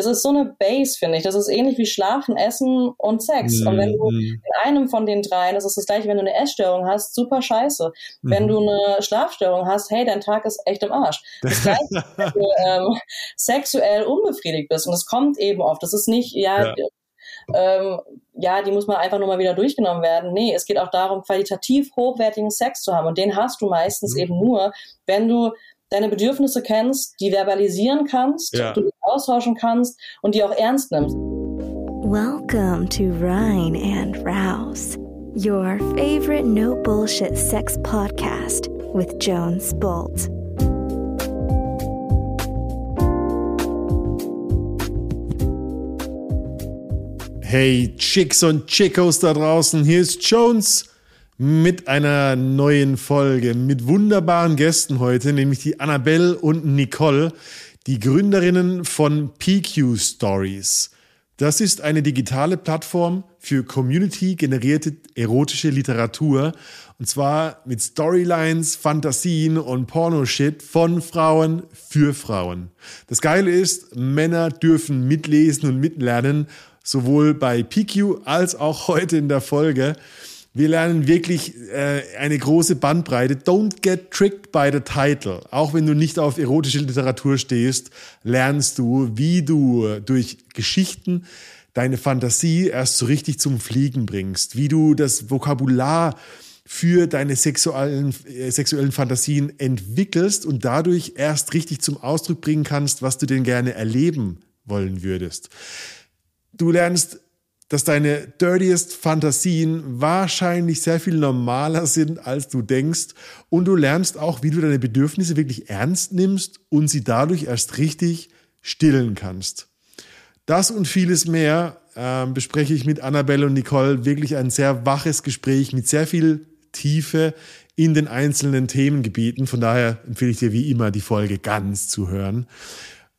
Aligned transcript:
das 0.00 0.06
ist 0.18 0.22
so 0.22 0.30
eine 0.30 0.56
Base, 0.58 0.96
finde 0.98 1.18
ich. 1.18 1.24
Das 1.24 1.34
ist 1.34 1.48
ähnlich 1.48 1.76
wie 1.78 1.86
Schlafen, 1.86 2.36
Essen 2.36 2.90
und 2.96 3.22
Sex. 3.22 3.60
Mhm. 3.60 3.66
Und 3.66 3.78
wenn 3.78 3.92
du 3.92 4.10
mhm. 4.10 4.42
in 4.44 4.52
einem 4.64 4.88
von 4.88 5.06
den 5.06 5.22
dreien, 5.22 5.54
das 5.54 5.64
ist 5.64 5.76
das 5.76 5.86
gleiche, 5.86 6.08
wenn 6.08 6.16
du 6.16 6.22
eine 6.22 6.34
Essstörung 6.34 6.86
hast, 6.86 7.14
super 7.14 7.42
scheiße. 7.42 7.92
Mhm. 8.22 8.30
Wenn 8.30 8.48
du 8.48 8.58
eine 8.58 9.02
Schlafstörung 9.02 9.66
hast, 9.66 9.90
hey, 9.90 10.04
dein 10.04 10.20
Tag 10.20 10.44
ist 10.44 10.60
echt 10.64 10.82
im 10.82 10.92
Arsch. 10.92 11.22
Das 11.42 11.62
gleiche, 11.62 12.04
wenn 12.16 12.30
du 12.30 12.46
ähm, 12.66 12.98
sexuell 13.36 14.04
unbefriedigt 14.04 14.68
bist. 14.68 14.86
Und 14.86 14.92
das 14.92 15.04
kommt 15.06 15.38
eben 15.38 15.60
oft. 15.60 15.82
Das 15.82 15.92
ist 15.92 16.08
nicht, 16.08 16.34
ja, 16.34 16.74
ja. 16.74 16.86
Ähm, 17.54 18.00
ja, 18.34 18.62
die 18.62 18.72
muss 18.72 18.86
man 18.86 18.96
einfach 18.96 19.18
nur 19.18 19.28
mal 19.28 19.38
wieder 19.38 19.54
durchgenommen 19.54 20.02
werden. 20.02 20.32
Nee, 20.32 20.54
es 20.54 20.64
geht 20.64 20.78
auch 20.78 20.90
darum, 20.90 21.22
qualitativ 21.22 21.90
hochwertigen 21.96 22.50
Sex 22.50 22.82
zu 22.82 22.94
haben. 22.94 23.06
Und 23.06 23.18
den 23.18 23.36
hast 23.36 23.60
du 23.60 23.68
meistens 23.68 24.14
mhm. 24.14 24.20
eben 24.20 24.38
nur, 24.38 24.72
wenn 25.06 25.28
du 25.28 25.52
deine 25.90 26.08
Bedürfnisse 26.08 26.62
kennst, 26.62 27.20
die 27.20 27.30
verbalisieren 27.30 28.06
kannst, 28.06 28.56
ja. 28.56 28.72
du 28.72 28.89
austauschen 29.10 29.54
kannst 29.54 30.00
und 30.22 30.34
die 30.34 30.42
auch 30.42 30.52
ernst 30.52 30.92
nimmst. 30.92 31.16
Welcome 32.02 32.88
to 32.90 33.12
Rhine 33.20 33.76
and 33.76 34.16
Rouse, 34.24 34.96
your 35.34 35.78
favorite 35.96 36.44
no 36.44 36.74
bullshit 36.82 37.36
sex 37.36 37.76
podcast 37.82 38.68
with 38.94 39.14
Jones 39.18 39.74
Bolt. 39.74 40.28
Hey 47.42 47.94
Chicks 47.96 48.42
und 48.44 48.66
Chickos 48.68 49.18
da 49.18 49.34
draußen, 49.34 49.84
hier 49.84 50.00
ist 50.00 50.22
Jones 50.22 50.84
mit 51.36 51.88
einer 51.88 52.36
neuen 52.36 52.96
Folge 52.96 53.54
mit 53.54 53.86
wunderbaren 53.86 54.56
Gästen 54.56 55.00
heute, 55.00 55.32
nämlich 55.32 55.60
die 55.60 55.80
Annabelle 55.80 56.36
und 56.36 56.66
Nicole, 56.66 57.32
die 57.86 57.98
Gründerinnen 57.98 58.84
von 58.84 59.32
PQ 59.38 59.96
Stories. 59.98 60.90
Das 61.38 61.62
ist 61.62 61.80
eine 61.80 62.02
digitale 62.02 62.58
Plattform 62.58 63.24
für 63.38 63.64
community-generierte 63.64 64.96
erotische 65.14 65.70
Literatur 65.70 66.52
und 66.98 67.06
zwar 67.06 67.62
mit 67.64 67.80
Storylines, 67.80 68.76
Fantasien 68.76 69.56
und 69.56 69.86
Pornoshit 69.86 70.62
von 70.62 71.00
Frauen 71.00 71.62
für 71.72 72.12
Frauen. 72.12 72.70
Das 73.06 73.22
Geile 73.22 73.50
ist, 73.50 73.96
Männer 73.96 74.50
dürfen 74.50 75.08
mitlesen 75.08 75.70
und 75.70 75.80
mitlernen 75.80 76.46
sowohl 76.84 77.32
bei 77.32 77.62
PQ 77.62 78.26
als 78.26 78.54
auch 78.54 78.88
heute 78.88 79.16
in 79.16 79.30
der 79.30 79.40
Folge. 79.40 79.96
Wir 80.52 80.68
lernen 80.68 81.06
wirklich 81.06 81.54
äh, 81.70 82.02
eine 82.18 82.36
große 82.36 82.76
Bandbreite. 82.76 83.34
Don't 83.34 83.82
get 83.82 84.10
tricked 84.10 84.50
by 84.50 84.70
the 84.72 84.80
title. 84.80 85.40
Auch 85.50 85.74
wenn 85.74 85.86
du 85.86 85.94
nicht 85.94 86.18
auf 86.18 86.38
erotische 86.38 86.80
Literatur 86.80 87.38
stehst, 87.38 87.90
lernst 88.24 88.78
du, 88.78 89.10
wie 89.14 89.42
du 89.42 90.00
durch 90.00 90.38
Geschichten 90.54 91.24
deine 91.72 91.98
Fantasie 91.98 92.68
erst 92.68 92.98
so 92.98 93.06
richtig 93.06 93.38
zum 93.38 93.60
Fliegen 93.60 94.06
bringst, 94.06 94.56
wie 94.56 94.68
du 94.68 94.94
das 94.94 95.30
Vokabular 95.30 96.16
für 96.66 97.06
deine 97.06 97.36
sexuellen, 97.36 98.14
äh, 98.26 98.50
sexuellen 98.50 98.92
Fantasien 98.92 99.58
entwickelst 99.58 100.46
und 100.46 100.64
dadurch 100.64 101.14
erst 101.16 101.52
richtig 101.54 101.80
zum 101.80 101.96
Ausdruck 101.96 102.40
bringen 102.40 102.64
kannst, 102.64 103.02
was 103.02 103.18
du 103.18 103.26
denn 103.26 103.42
gerne 103.42 103.74
erleben 103.74 104.40
wollen 104.64 105.02
würdest. 105.02 105.48
Du 106.52 106.70
lernst, 106.70 107.20
dass 107.70 107.84
deine 107.84 108.26
dirtiest 108.40 108.94
Fantasien 108.94 109.82
wahrscheinlich 110.00 110.82
sehr 110.82 110.98
viel 110.98 111.16
normaler 111.16 111.86
sind, 111.86 112.26
als 112.26 112.48
du 112.48 112.62
denkst. 112.62 113.14
Und 113.48 113.64
du 113.66 113.76
lernst 113.76 114.18
auch, 114.18 114.42
wie 114.42 114.50
du 114.50 114.60
deine 114.60 114.80
Bedürfnisse 114.80 115.36
wirklich 115.36 115.70
ernst 115.70 116.12
nimmst 116.12 116.60
und 116.68 116.88
sie 116.88 117.04
dadurch 117.04 117.44
erst 117.44 117.78
richtig 117.78 118.28
stillen 118.60 119.14
kannst. 119.14 119.68
Das 120.46 120.72
und 120.72 120.88
vieles 120.88 121.28
mehr 121.28 121.80
äh, 121.94 122.26
bespreche 122.26 122.74
ich 122.74 122.86
mit 122.86 123.00
Annabelle 123.00 123.46
und 123.46 123.54
Nicole. 123.54 124.04
Wirklich 124.04 124.36
ein 124.36 124.50
sehr 124.50 124.84
waches 124.84 125.22
Gespräch 125.22 125.72
mit 125.72 125.86
sehr 125.86 126.08
viel 126.08 126.46
Tiefe 126.72 127.34
in 127.76 127.94
den 127.94 128.08
einzelnen 128.08 128.66
Themengebieten. 128.66 129.46
Von 129.46 129.60
daher 129.60 130.00
empfehle 130.08 130.32
ich 130.32 130.38
dir 130.38 130.52
wie 130.52 130.72
immer, 130.72 130.90
die 130.90 131.00
Folge 131.00 131.38
ganz 131.38 131.86
zu 131.86 132.08
hören. 132.08 132.48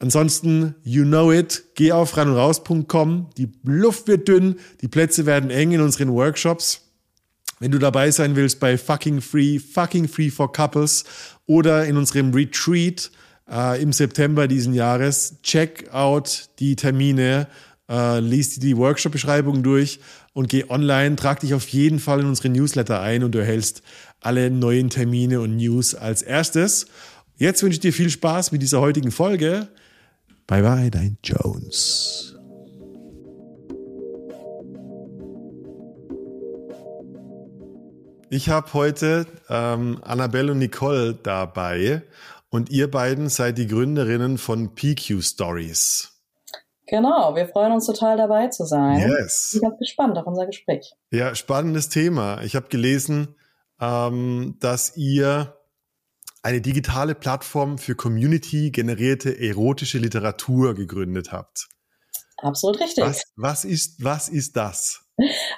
Ansonsten, 0.01 0.73
you 0.83 1.03
know 1.03 1.31
it, 1.31 1.63
geh 1.75 1.91
auf 1.91 2.17
reinundraus.com. 2.17 3.29
Die 3.37 3.51
Luft 3.63 4.07
wird 4.07 4.27
dünn, 4.27 4.55
die 4.81 4.87
Plätze 4.87 5.27
werden 5.27 5.51
eng 5.51 5.73
in 5.73 5.81
unseren 5.81 6.11
Workshops. 6.11 6.81
Wenn 7.59 7.69
du 7.69 7.77
dabei 7.77 8.09
sein 8.09 8.35
willst 8.35 8.59
bei 8.59 8.79
Fucking 8.79 9.21
Free, 9.21 9.59
Fucking 9.59 10.07
Free 10.07 10.31
for 10.31 10.51
Couples 10.51 11.03
oder 11.45 11.85
in 11.85 11.97
unserem 11.97 12.33
Retreat 12.33 13.11
äh, 13.47 13.79
im 13.79 13.93
September 13.93 14.47
diesen 14.47 14.73
Jahres, 14.73 15.35
check 15.43 15.93
out 15.93 16.49
die 16.57 16.75
Termine, 16.75 17.47
äh, 17.87 18.19
lies 18.21 18.57
die 18.57 18.75
Workshop-Beschreibung 18.75 19.61
durch 19.61 19.99
und 20.33 20.49
geh 20.49 20.65
online, 20.67 21.15
trag 21.15 21.41
dich 21.41 21.53
auf 21.53 21.67
jeden 21.67 21.99
Fall 21.99 22.21
in 22.21 22.25
unsere 22.25 22.49
Newsletter 22.49 23.01
ein 23.01 23.23
und 23.23 23.35
du 23.35 23.37
erhältst 23.37 23.83
alle 24.19 24.49
neuen 24.49 24.89
Termine 24.89 25.41
und 25.41 25.57
News 25.57 25.93
als 25.93 26.23
erstes. 26.23 26.87
Jetzt 27.37 27.61
wünsche 27.61 27.75
ich 27.75 27.81
dir 27.81 27.93
viel 27.93 28.09
Spaß 28.09 28.51
mit 28.51 28.63
dieser 28.63 28.81
heutigen 28.81 29.11
Folge. 29.11 29.67
Bye 30.51 30.63
bye, 30.63 30.91
dein 30.91 31.17
Jones. 31.23 32.35
Ich 38.29 38.49
habe 38.49 38.73
heute 38.73 39.27
ähm, 39.47 39.99
Annabelle 40.01 40.51
und 40.51 40.57
Nicole 40.57 41.13
dabei 41.13 42.01
und 42.49 42.69
ihr 42.69 42.91
beiden 42.91 43.29
seid 43.29 43.59
die 43.59 43.67
Gründerinnen 43.67 44.37
von 44.37 44.75
PQ 44.75 45.21
Stories. 45.23 46.21
Genau, 46.85 47.33
wir 47.33 47.47
freuen 47.47 47.71
uns 47.71 47.85
total 47.85 48.17
dabei 48.17 48.47
zu 48.47 48.65
sein. 48.65 48.99
Yes. 48.99 49.51
Ich 49.53 49.61
bin 49.61 49.69
ganz 49.69 49.79
gespannt 49.79 50.17
auf 50.17 50.27
unser 50.27 50.47
Gespräch. 50.47 50.91
Ja, 51.11 51.33
spannendes 51.33 51.87
Thema. 51.87 52.41
Ich 52.41 52.57
habe 52.57 52.67
gelesen, 52.67 53.37
ähm, 53.79 54.57
dass 54.59 54.97
ihr 54.97 55.55
eine 56.43 56.61
digitale 56.61 57.15
Plattform 57.15 57.77
für 57.77 57.95
Community-generierte 57.95 59.39
erotische 59.39 59.99
Literatur 59.99 60.73
gegründet 60.73 61.31
habt. 61.31 61.67
Absolut 62.37 62.79
richtig. 62.79 63.03
Was, 63.03 63.23
was, 63.35 63.65
ist, 63.65 64.03
was 64.03 64.29
ist 64.29 64.57
das? 64.57 65.05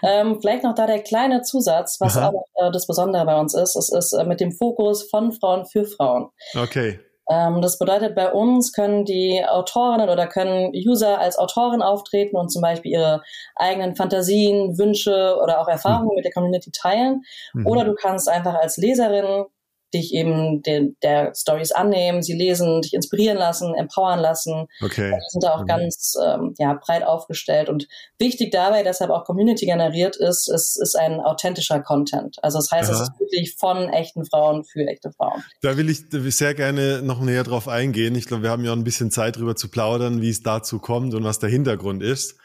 Ähm, 0.03 0.39
vielleicht 0.41 0.63
noch 0.63 0.75
da 0.75 0.85
der 0.85 1.01
kleine 1.01 1.41
Zusatz, 1.41 1.97
was 2.01 2.17
Aha. 2.17 2.29
auch 2.29 2.47
äh, 2.55 2.71
das 2.71 2.85
Besondere 2.85 3.25
bei 3.25 3.39
uns 3.39 3.53
ist. 3.53 3.77
Es 3.77 3.89
ist 3.89 4.11
äh, 4.11 4.25
mit 4.25 4.41
dem 4.41 4.51
Fokus 4.51 5.09
von 5.09 5.31
Frauen 5.31 5.65
für 5.65 5.85
Frauen. 5.85 6.29
Okay. 6.55 6.99
Ähm, 7.31 7.61
das 7.61 7.79
bedeutet, 7.79 8.15
bei 8.15 8.31
uns 8.31 8.73
können 8.73 9.05
die 9.05 9.41
Autorinnen 9.47 10.09
oder 10.09 10.27
können 10.27 10.73
User 10.73 11.19
als 11.19 11.37
Autorin 11.37 11.81
auftreten 11.81 12.35
und 12.35 12.49
zum 12.49 12.61
Beispiel 12.61 12.91
ihre 12.91 13.21
eigenen 13.55 13.95
Fantasien, 13.95 14.77
Wünsche 14.77 15.37
oder 15.41 15.61
auch 15.61 15.69
Erfahrungen 15.69 16.09
mhm. 16.09 16.15
mit 16.15 16.25
der 16.25 16.33
Community 16.33 16.71
teilen. 16.71 17.21
Mhm. 17.53 17.65
Oder 17.65 17.85
du 17.85 17.95
kannst 17.95 18.27
einfach 18.27 18.55
als 18.55 18.75
Leserin 18.77 19.45
dich 19.93 20.13
eben 20.13 20.61
den, 20.61 20.95
der 21.03 21.33
Stories 21.35 21.71
annehmen, 21.71 22.21
sie 22.21 22.33
lesen, 22.33 22.81
dich 22.81 22.93
inspirieren 22.93 23.37
lassen, 23.37 23.73
empowern 23.75 24.19
lassen. 24.19 24.67
Okay. 24.81 25.11
Wir 25.11 25.19
sind 25.29 25.43
da 25.43 25.55
auch 25.55 25.61
mhm. 25.61 25.67
ganz 25.67 26.13
ähm, 26.25 26.53
ja, 26.57 26.73
breit 26.73 27.03
aufgestellt. 27.03 27.69
Und 27.69 27.87
wichtig 28.17 28.51
dabei, 28.51 28.83
deshalb 28.83 29.11
auch 29.11 29.25
Community 29.25 29.65
generiert 29.65 30.15
ist, 30.15 30.49
ist, 30.49 30.79
ist 30.81 30.95
ein 30.95 31.19
authentischer 31.19 31.79
Content. 31.81 32.37
Also 32.41 32.57
das 32.57 32.71
heißt, 32.71 32.89
Aha. 32.89 32.95
es 32.95 33.09
ist 33.09 33.19
wirklich 33.19 33.55
von 33.57 33.89
echten 33.89 34.25
Frauen 34.25 34.63
für 34.63 34.85
echte 34.87 35.11
Frauen. 35.11 35.43
Da 35.61 35.77
will 35.77 35.89
ich, 35.89 36.03
sehr 36.35 36.53
gerne 36.53 37.01
noch 37.01 37.21
näher 37.21 37.43
drauf 37.43 37.67
eingehen. 37.67 38.15
Ich 38.15 38.25
glaube, 38.25 38.43
wir 38.43 38.49
haben 38.49 38.65
ja 38.65 38.73
ein 38.73 38.83
bisschen 38.83 39.11
Zeit 39.11 39.37
drüber 39.37 39.55
zu 39.55 39.69
plaudern, 39.69 40.21
wie 40.21 40.29
es 40.29 40.41
dazu 40.41 40.79
kommt 40.79 41.13
und 41.13 41.23
was 41.23 41.39
der 41.39 41.49
Hintergrund 41.49 42.01
ist. 42.01 42.37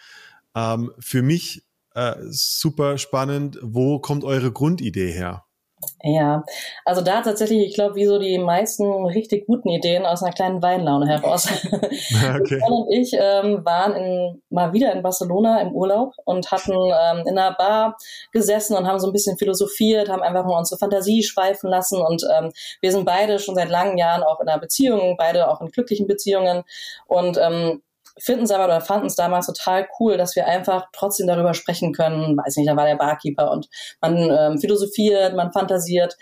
Ähm, 0.55 0.93
für 0.99 1.23
mich 1.23 1.63
äh, 1.95 2.15
super 2.31 2.99
spannend, 2.99 3.59
wo 3.63 3.99
kommt 3.99 4.25
eure 4.25 4.53
Grundidee 4.53 5.11
her? 5.11 5.45
Ja, 6.03 6.45
also 6.85 7.01
da 7.01 7.23
tatsächlich, 7.23 7.67
ich 7.67 7.75
glaube, 7.75 7.97
wie 7.97 8.07
so 8.07 8.19
die 8.19 8.39
meisten 8.39 9.07
richtig 9.07 9.47
guten 9.47 9.69
Ideen 9.69 10.07
aus 10.07 10.23
einer 10.23 10.33
kleinen 10.33 10.63
Weinlaune 10.63 11.07
heraus. 11.07 11.49
Okay. 12.39 12.61
und 12.67 12.93
ich 12.93 13.13
ähm, 13.15 13.65
waren 13.65 13.95
in, 13.95 14.43
mal 14.51 14.73
wieder 14.73 14.93
in 14.93 15.03
Barcelona 15.03 15.61
im 15.61 15.73
Urlaub 15.73 16.15
und 16.25 16.51
hatten 16.51 16.73
ähm, 16.73 17.27
in 17.27 17.39
einer 17.39 17.55
Bar 17.55 17.97
gesessen 18.33 18.77
und 18.77 18.87
haben 18.87 18.99
so 18.99 19.07
ein 19.07 19.13
bisschen 19.13 19.37
philosophiert, 19.39 20.09
haben 20.09 20.23
einfach 20.23 20.45
mal 20.45 20.59
unsere 20.59 20.79
Fantasie 20.79 21.23
schweifen 21.23 21.71
lassen 21.71 22.01
und 22.01 22.25
ähm, 22.37 22.53
wir 22.81 22.93
sind 22.93 23.05
beide 23.05 23.39
schon 23.39 23.55
seit 23.55 23.69
langen 23.69 23.99
Jahren 23.99 24.23
auch 24.23 24.41
in 24.41 24.49
einer 24.49 24.61
Beziehung, 24.61 25.17
beide 25.17 25.49
auch 25.49 25.61
in 25.61 25.69
glücklichen 25.69 26.07
Beziehungen 26.07 26.65
und 27.07 27.39
ähm, 27.39 27.83
finden 28.21 28.45
es 28.45 28.51
aber 28.51 28.65
oder 28.65 28.81
fanden 28.81 29.07
es 29.07 29.17
damals 29.17 29.47
total 29.47 29.89
cool, 29.99 30.17
dass 30.17 30.37
wir 30.37 30.47
einfach 30.47 30.87
trotzdem 30.93 31.27
darüber 31.27 31.55
sprechen 31.55 31.93
können. 31.93 32.37
Weiß 32.37 32.57
nicht, 32.57 32.69
da 32.69 32.77
war 32.77 32.87
der 32.87 32.97
Barkeeper 32.97 33.51
und 33.51 33.69
man 34.01 34.17
ähm, 34.17 34.59
philosophiert, 34.59 35.35
man 35.35 35.53
fantasiert 35.53 36.17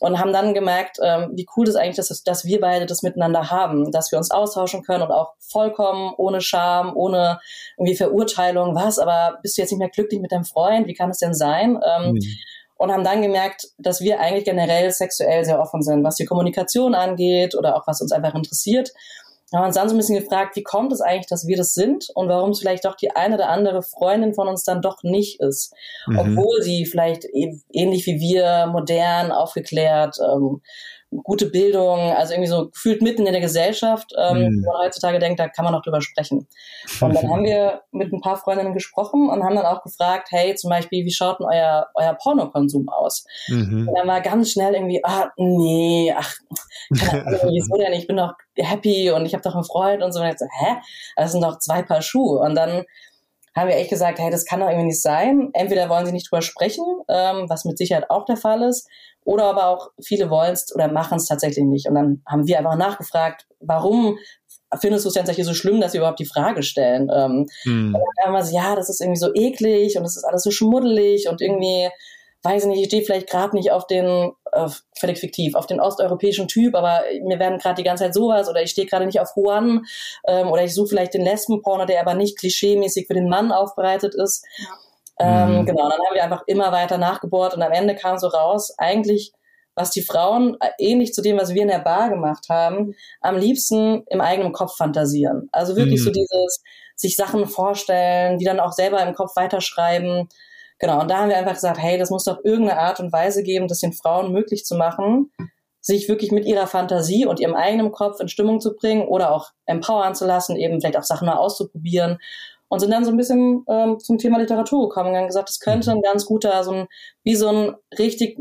und 0.00 0.18
haben 0.18 0.32
dann 0.32 0.54
gemerkt, 0.54 0.98
ähm, 1.02 1.32
wie 1.34 1.46
cool 1.56 1.66
das 1.66 1.74
eigentlich 1.74 1.98
ist, 1.98 2.10
dass, 2.10 2.22
dass 2.22 2.44
wir 2.44 2.60
beide 2.60 2.86
das 2.86 3.02
miteinander 3.02 3.50
haben, 3.50 3.90
dass 3.90 4.12
wir 4.12 4.18
uns 4.18 4.30
austauschen 4.30 4.82
können 4.82 5.02
und 5.02 5.10
auch 5.10 5.34
vollkommen 5.40 6.12
ohne 6.16 6.40
Scham, 6.40 6.96
ohne 6.96 7.40
irgendwie 7.76 7.96
Verurteilung. 7.96 8.74
Was, 8.74 8.98
aber 8.98 9.38
bist 9.42 9.56
du 9.56 9.62
jetzt 9.62 9.70
nicht 9.70 9.80
mehr 9.80 9.88
glücklich 9.88 10.20
mit 10.20 10.32
deinem 10.32 10.44
Freund? 10.44 10.86
Wie 10.86 10.94
kann 10.94 11.10
es 11.10 11.18
denn 11.18 11.34
sein? 11.34 11.78
Ähm, 11.84 12.12
mhm. 12.12 12.20
Und 12.76 12.92
haben 12.92 13.02
dann 13.02 13.22
gemerkt, 13.22 13.66
dass 13.78 14.00
wir 14.00 14.20
eigentlich 14.20 14.44
generell 14.44 14.92
sexuell 14.92 15.44
sehr 15.44 15.60
offen 15.60 15.82
sind, 15.82 16.04
was 16.04 16.14
die 16.14 16.26
Kommunikation 16.26 16.94
angeht 16.94 17.56
oder 17.56 17.74
auch 17.74 17.88
was 17.88 18.00
uns 18.00 18.12
einfach 18.12 18.36
interessiert 18.36 18.92
haben 19.52 19.64
uns 19.64 19.76
dann 19.76 19.88
so 19.88 19.94
ein 19.94 19.98
bisschen 19.98 20.18
gefragt, 20.18 20.56
wie 20.56 20.62
kommt 20.62 20.92
es 20.92 21.00
eigentlich, 21.00 21.26
dass 21.26 21.46
wir 21.46 21.56
das 21.56 21.72
sind 21.72 22.08
und 22.14 22.28
warum 22.28 22.50
es 22.50 22.60
vielleicht 22.60 22.84
doch 22.84 22.96
die 22.96 23.10
eine 23.12 23.36
oder 23.36 23.48
andere 23.48 23.82
Freundin 23.82 24.34
von 24.34 24.46
uns 24.46 24.62
dann 24.62 24.82
doch 24.82 25.02
nicht 25.02 25.40
ist. 25.40 25.72
Mhm. 26.06 26.18
Obwohl 26.18 26.62
sie 26.62 26.84
vielleicht 26.84 27.24
ähnlich 27.72 28.06
wie 28.06 28.20
wir 28.20 28.66
modern, 28.66 29.32
aufgeklärt, 29.32 30.16
ähm, 30.20 30.60
gute 31.10 31.46
Bildung, 31.46 31.98
also 32.12 32.34
irgendwie 32.34 32.48
so 32.48 32.68
gefühlt 32.68 33.00
mitten 33.00 33.26
in 33.26 33.32
der 33.32 33.40
Gesellschaft, 33.40 34.12
ähm, 34.18 34.38
mhm. 34.38 34.64
wo 34.64 34.72
man 34.72 34.82
heutzutage 34.82 35.18
denkt, 35.18 35.40
da 35.40 35.48
kann 35.48 35.64
man 35.64 35.72
noch 35.72 35.82
drüber 35.82 36.02
sprechen. 36.02 36.46
Und 37.00 37.14
dann 37.14 37.30
haben 37.30 37.44
wir 37.44 37.82
mit 37.92 38.12
ein 38.12 38.20
paar 38.20 38.36
Freundinnen 38.36 38.74
gesprochen 38.74 39.30
und 39.30 39.42
haben 39.42 39.56
dann 39.56 39.66
auch 39.66 39.82
gefragt, 39.82 40.28
hey, 40.30 40.54
zum 40.54 40.70
Beispiel, 40.70 41.04
wie 41.04 41.12
schaut 41.12 41.40
denn 41.40 41.46
euer, 41.46 41.86
euer 41.94 42.14
Pornokonsum 42.14 42.88
aus? 42.88 43.24
Mhm. 43.48 43.88
Und 43.88 43.94
dann 43.94 44.06
war 44.06 44.20
ganz 44.20 44.52
schnell 44.52 44.74
irgendwie, 44.74 45.02
ah, 45.04 45.30
nee, 45.36 46.12
ach, 46.16 46.34
wieso 46.90 47.76
denn? 47.76 47.92
Ich 47.94 48.06
bin 48.06 48.16
doch 48.16 48.34
happy 48.56 49.10
und 49.10 49.24
ich 49.24 49.32
habe 49.32 49.42
doch 49.42 49.54
einen 49.54 49.64
Freund 49.64 50.02
und 50.02 50.12
so. 50.12 50.20
Und 50.20 50.28
ich 50.28 50.38
so, 50.38 50.46
hä? 50.60 50.76
Das 51.16 51.32
sind 51.32 51.42
doch 51.42 51.58
zwei 51.58 51.82
Paar 51.82 52.02
Schuhe. 52.02 52.40
Und 52.40 52.54
dann 52.54 52.84
haben 53.58 53.68
wir 53.68 53.76
echt 53.76 53.90
gesagt, 53.90 54.18
hey, 54.18 54.30
das 54.30 54.44
kann 54.44 54.60
doch 54.60 54.68
irgendwie 54.68 54.86
nicht 54.86 55.02
sein. 55.02 55.50
Entweder 55.52 55.88
wollen 55.88 56.06
sie 56.06 56.12
nicht 56.12 56.30
drüber 56.30 56.42
sprechen, 56.42 56.84
ähm, 57.08 57.46
was 57.48 57.64
mit 57.64 57.78
Sicherheit 57.78 58.10
auch 58.10 58.24
der 58.24 58.36
Fall 58.36 58.62
ist, 58.62 58.88
oder 59.24 59.44
aber 59.44 59.66
auch 59.66 59.90
viele 60.02 60.30
wollen 60.30 60.52
es 60.52 60.74
oder 60.74 60.90
machen 60.90 61.18
es 61.18 61.26
tatsächlich 61.26 61.64
nicht. 61.64 61.86
Und 61.88 61.94
dann 61.94 62.22
haben 62.26 62.46
wir 62.46 62.58
einfach 62.58 62.76
nachgefragt, 62.76 63.46
warum 63.60 64.18
findest 64.80 65.04
du 65.04 65.08
es 65.08 65.14
tatsächlich 65.14 65.46
so 65.46 65.54
schlimm, 65.54 65.80
dass 65.80 65.92
sie 65.92 65.98
überhaupt 65.98 66.18
die 66.18 66.26
Frage 66.26 66.62
stellen? 66.62 67.10
Ähm, 67.14 67.46
hm. 67.62 67.94
Und 67.94 68.02
dann 68.16 68.26
haben 68.26 68.32
wir 68.32 68.44
so, 68.44 68.56
ja, 68.56 68.74
das 68.74 68.88
ist 68.88 69.00
irgendwie 69.00 69.18
so 69.18 69.30
eklig 69.34 69.96
und 69.96 70.02
das 70.02 70.16
ist 70.16 70.24
alles 70.24 70.42
so 70.42 70.50
schmuddelig 70.50 71.28
und 71.28 71.40
irgendwie, 71.40 71.90
weiß 72.48 72.64
ich 72.64 72.68
nicht, 72.68 72.80
ich 72.80 72.86
stehe 72.86 73.02
vielleicht 73.02 73.28
gerade 73.28 73.54
nicht 73.54 73.70
auf 73.70 73.86
den, 73.86 74.32
äh, 74.52 74.68
völlig 74.98 75.18
fiktiv, 75.18 75.54
auf 75.54 75.66
den 75.66 75.80
osteuropäischen 75.80 76.48
Typ, 76.48 76.74
aber 76.74 77.02
mir 77.22 77.38
werden 77.38 77.58
gerade 77.58 77.76
die 77.76 77.84
ganze 77.84 78.04
Zeit 78.04 78.14
sowas 78.14 78.48
oder 78.48 78.62
ich 78.62 78.70
stehe 78.70 78.86
gerade 78.86 79.06
nicht 79.06 79.20
auf 79.20 79.32
Juan 79.36 79.84
ähm, 80.26 80.48
oder 80.48 80.64
ich 80.64 80.74
suche 80.74 80.88
vielleicht 80.88 81.14
den 81.14 81.24
Lesbenporno, 81.24 81.84
der 81.84 82.00
aber 82.00 82.14
nicht 82.14 82.38
klischeemäßig 82.38 83.06
für 83.06 83.14
den 83.14 83.28
Mann 83.28 83.52
aufbereitet 83.52 84.14
ist. 84.14 84.44
Ähm, 85.20 85.60
mhm. 85.60 85.66
Genau, 85.66 85.88
dann 85.88 85.98
haben 85.98 86.14
wir 86.14 86.24
einfach 86.24 86.42
immer 86.46 86.72
weiter 86.72 86.96
nachgebohrt 86.96 87.54
und 87.54 87.62
am 87.62 87.72
Ende 87.72 87.94
kam 87.94 88.18
so 88.18 88.28
raus, 88.28 88.72
eigentlich, 88.78 89.32
was 89.74 89.90
die 89.90 90.02
Frauen, 90.02 90.56
äh, 90.60 90.70
ähnlich 90.78 91.12
zu 91.12 91.22
dem, 91.22 91.38
was 91.38 91.54
wir 91.54 91.62
in 91.62 91.68
der 91.68 91.80
Bar 91.80 92.08
gemacht 92.08 92.46
haben, 92.48 92.94
am 93.20 93.36
liebsten 93.36 94.04
im 94.06 94.20
eigenen 94.20 94.52
Kopf 94.52 94.76
fantasieren. 94.76 95.48
Also 95.52 95.76
wirklich 95.76 96.00
mhm. 96.00 96.04
so 96.04 96.10
dieses, 96.10 96.62
sich 96.98 97.16
Sachen 97.16 97.46
vorstellen, 97.46 98.38
die 98.38 98.44
dann 98.44 98.60
auch 98.60 98.72
selber 98.72 99.00
im 99.06 99.14
Kopf 99.14 99.36
weiterschreiben. 99.36 100.28
Genau, 100.78 101.00
und 101.00 101.10
da 101.10 101.18
haben 101.18 101.28
wir 101.28 101.36
einfach 101.36 101.54
gesagt, 101.54 101.78
hey, 101.78 101.98
das 101.98 102.10
muss 102.10 102.24
doch 102.24 102.44
irgendeine 102.44 102.80
Art 102.80 103.00
und 103.00 103.12
Weise 103.12 103.42
geben, 103.42 103.68
das 103.68 103.80
den 103.80 103.92
Frauen 103.92 104.32
möglich 104.32 104.64
zu 104.64 104.76
machen, 104.76 105.32
sich 105.80 106.08
wirklich 106.08 106.30
mit 106.30 106.44
ihrer 106.44 106.66
Fantasie 106.66 107.26
und 107.26 107.40
ihrem 107.40 107.54
eigenen 107.54 107.92
Kopf 107.92 108.20
in 108.20 108.28
Stimmung 108.28 108.60
zu 108.60 108.76
bringen 108.76 109.08
oder 109.08 109.32
auch 109.32 109.50
empowern 109.66 110.14
zu 110.14 110.26
lassen, 110.26 110.56
eben 110.56 110.80
vielleicht 110.80 110.98
auch 110.98 111.04
Sachen 111.04 111.26
mal 111.26 111.36
auszuprobieren 111.36 112.18
und 112.68 112.80
sind 112.80 112.90
dann 112.90 113.04
so 113.04 113.10
ein 113.10 113.16
bisschen 113.16 113.64
ähm, 113.68 113.98
zum 113.98 114.18
Thema 114.18 114.38
Literatur 114.38 114.88
gekommen 114.88 115.10
und 115.10 115.16
haben 115.16 115.26
gesagt, 115.26 115.48
das 115.48 115.60
könnte 115.60 115.90
ein 115.90 116.02
ganz 116.02 116.26
guter, 116.26 116.62
so 116.62 116.72
ein, 116.72 116.86
wie 117.24 117.34
so 117.34 117.48
ein 117.48 117.74
richtig, 117.98 118.38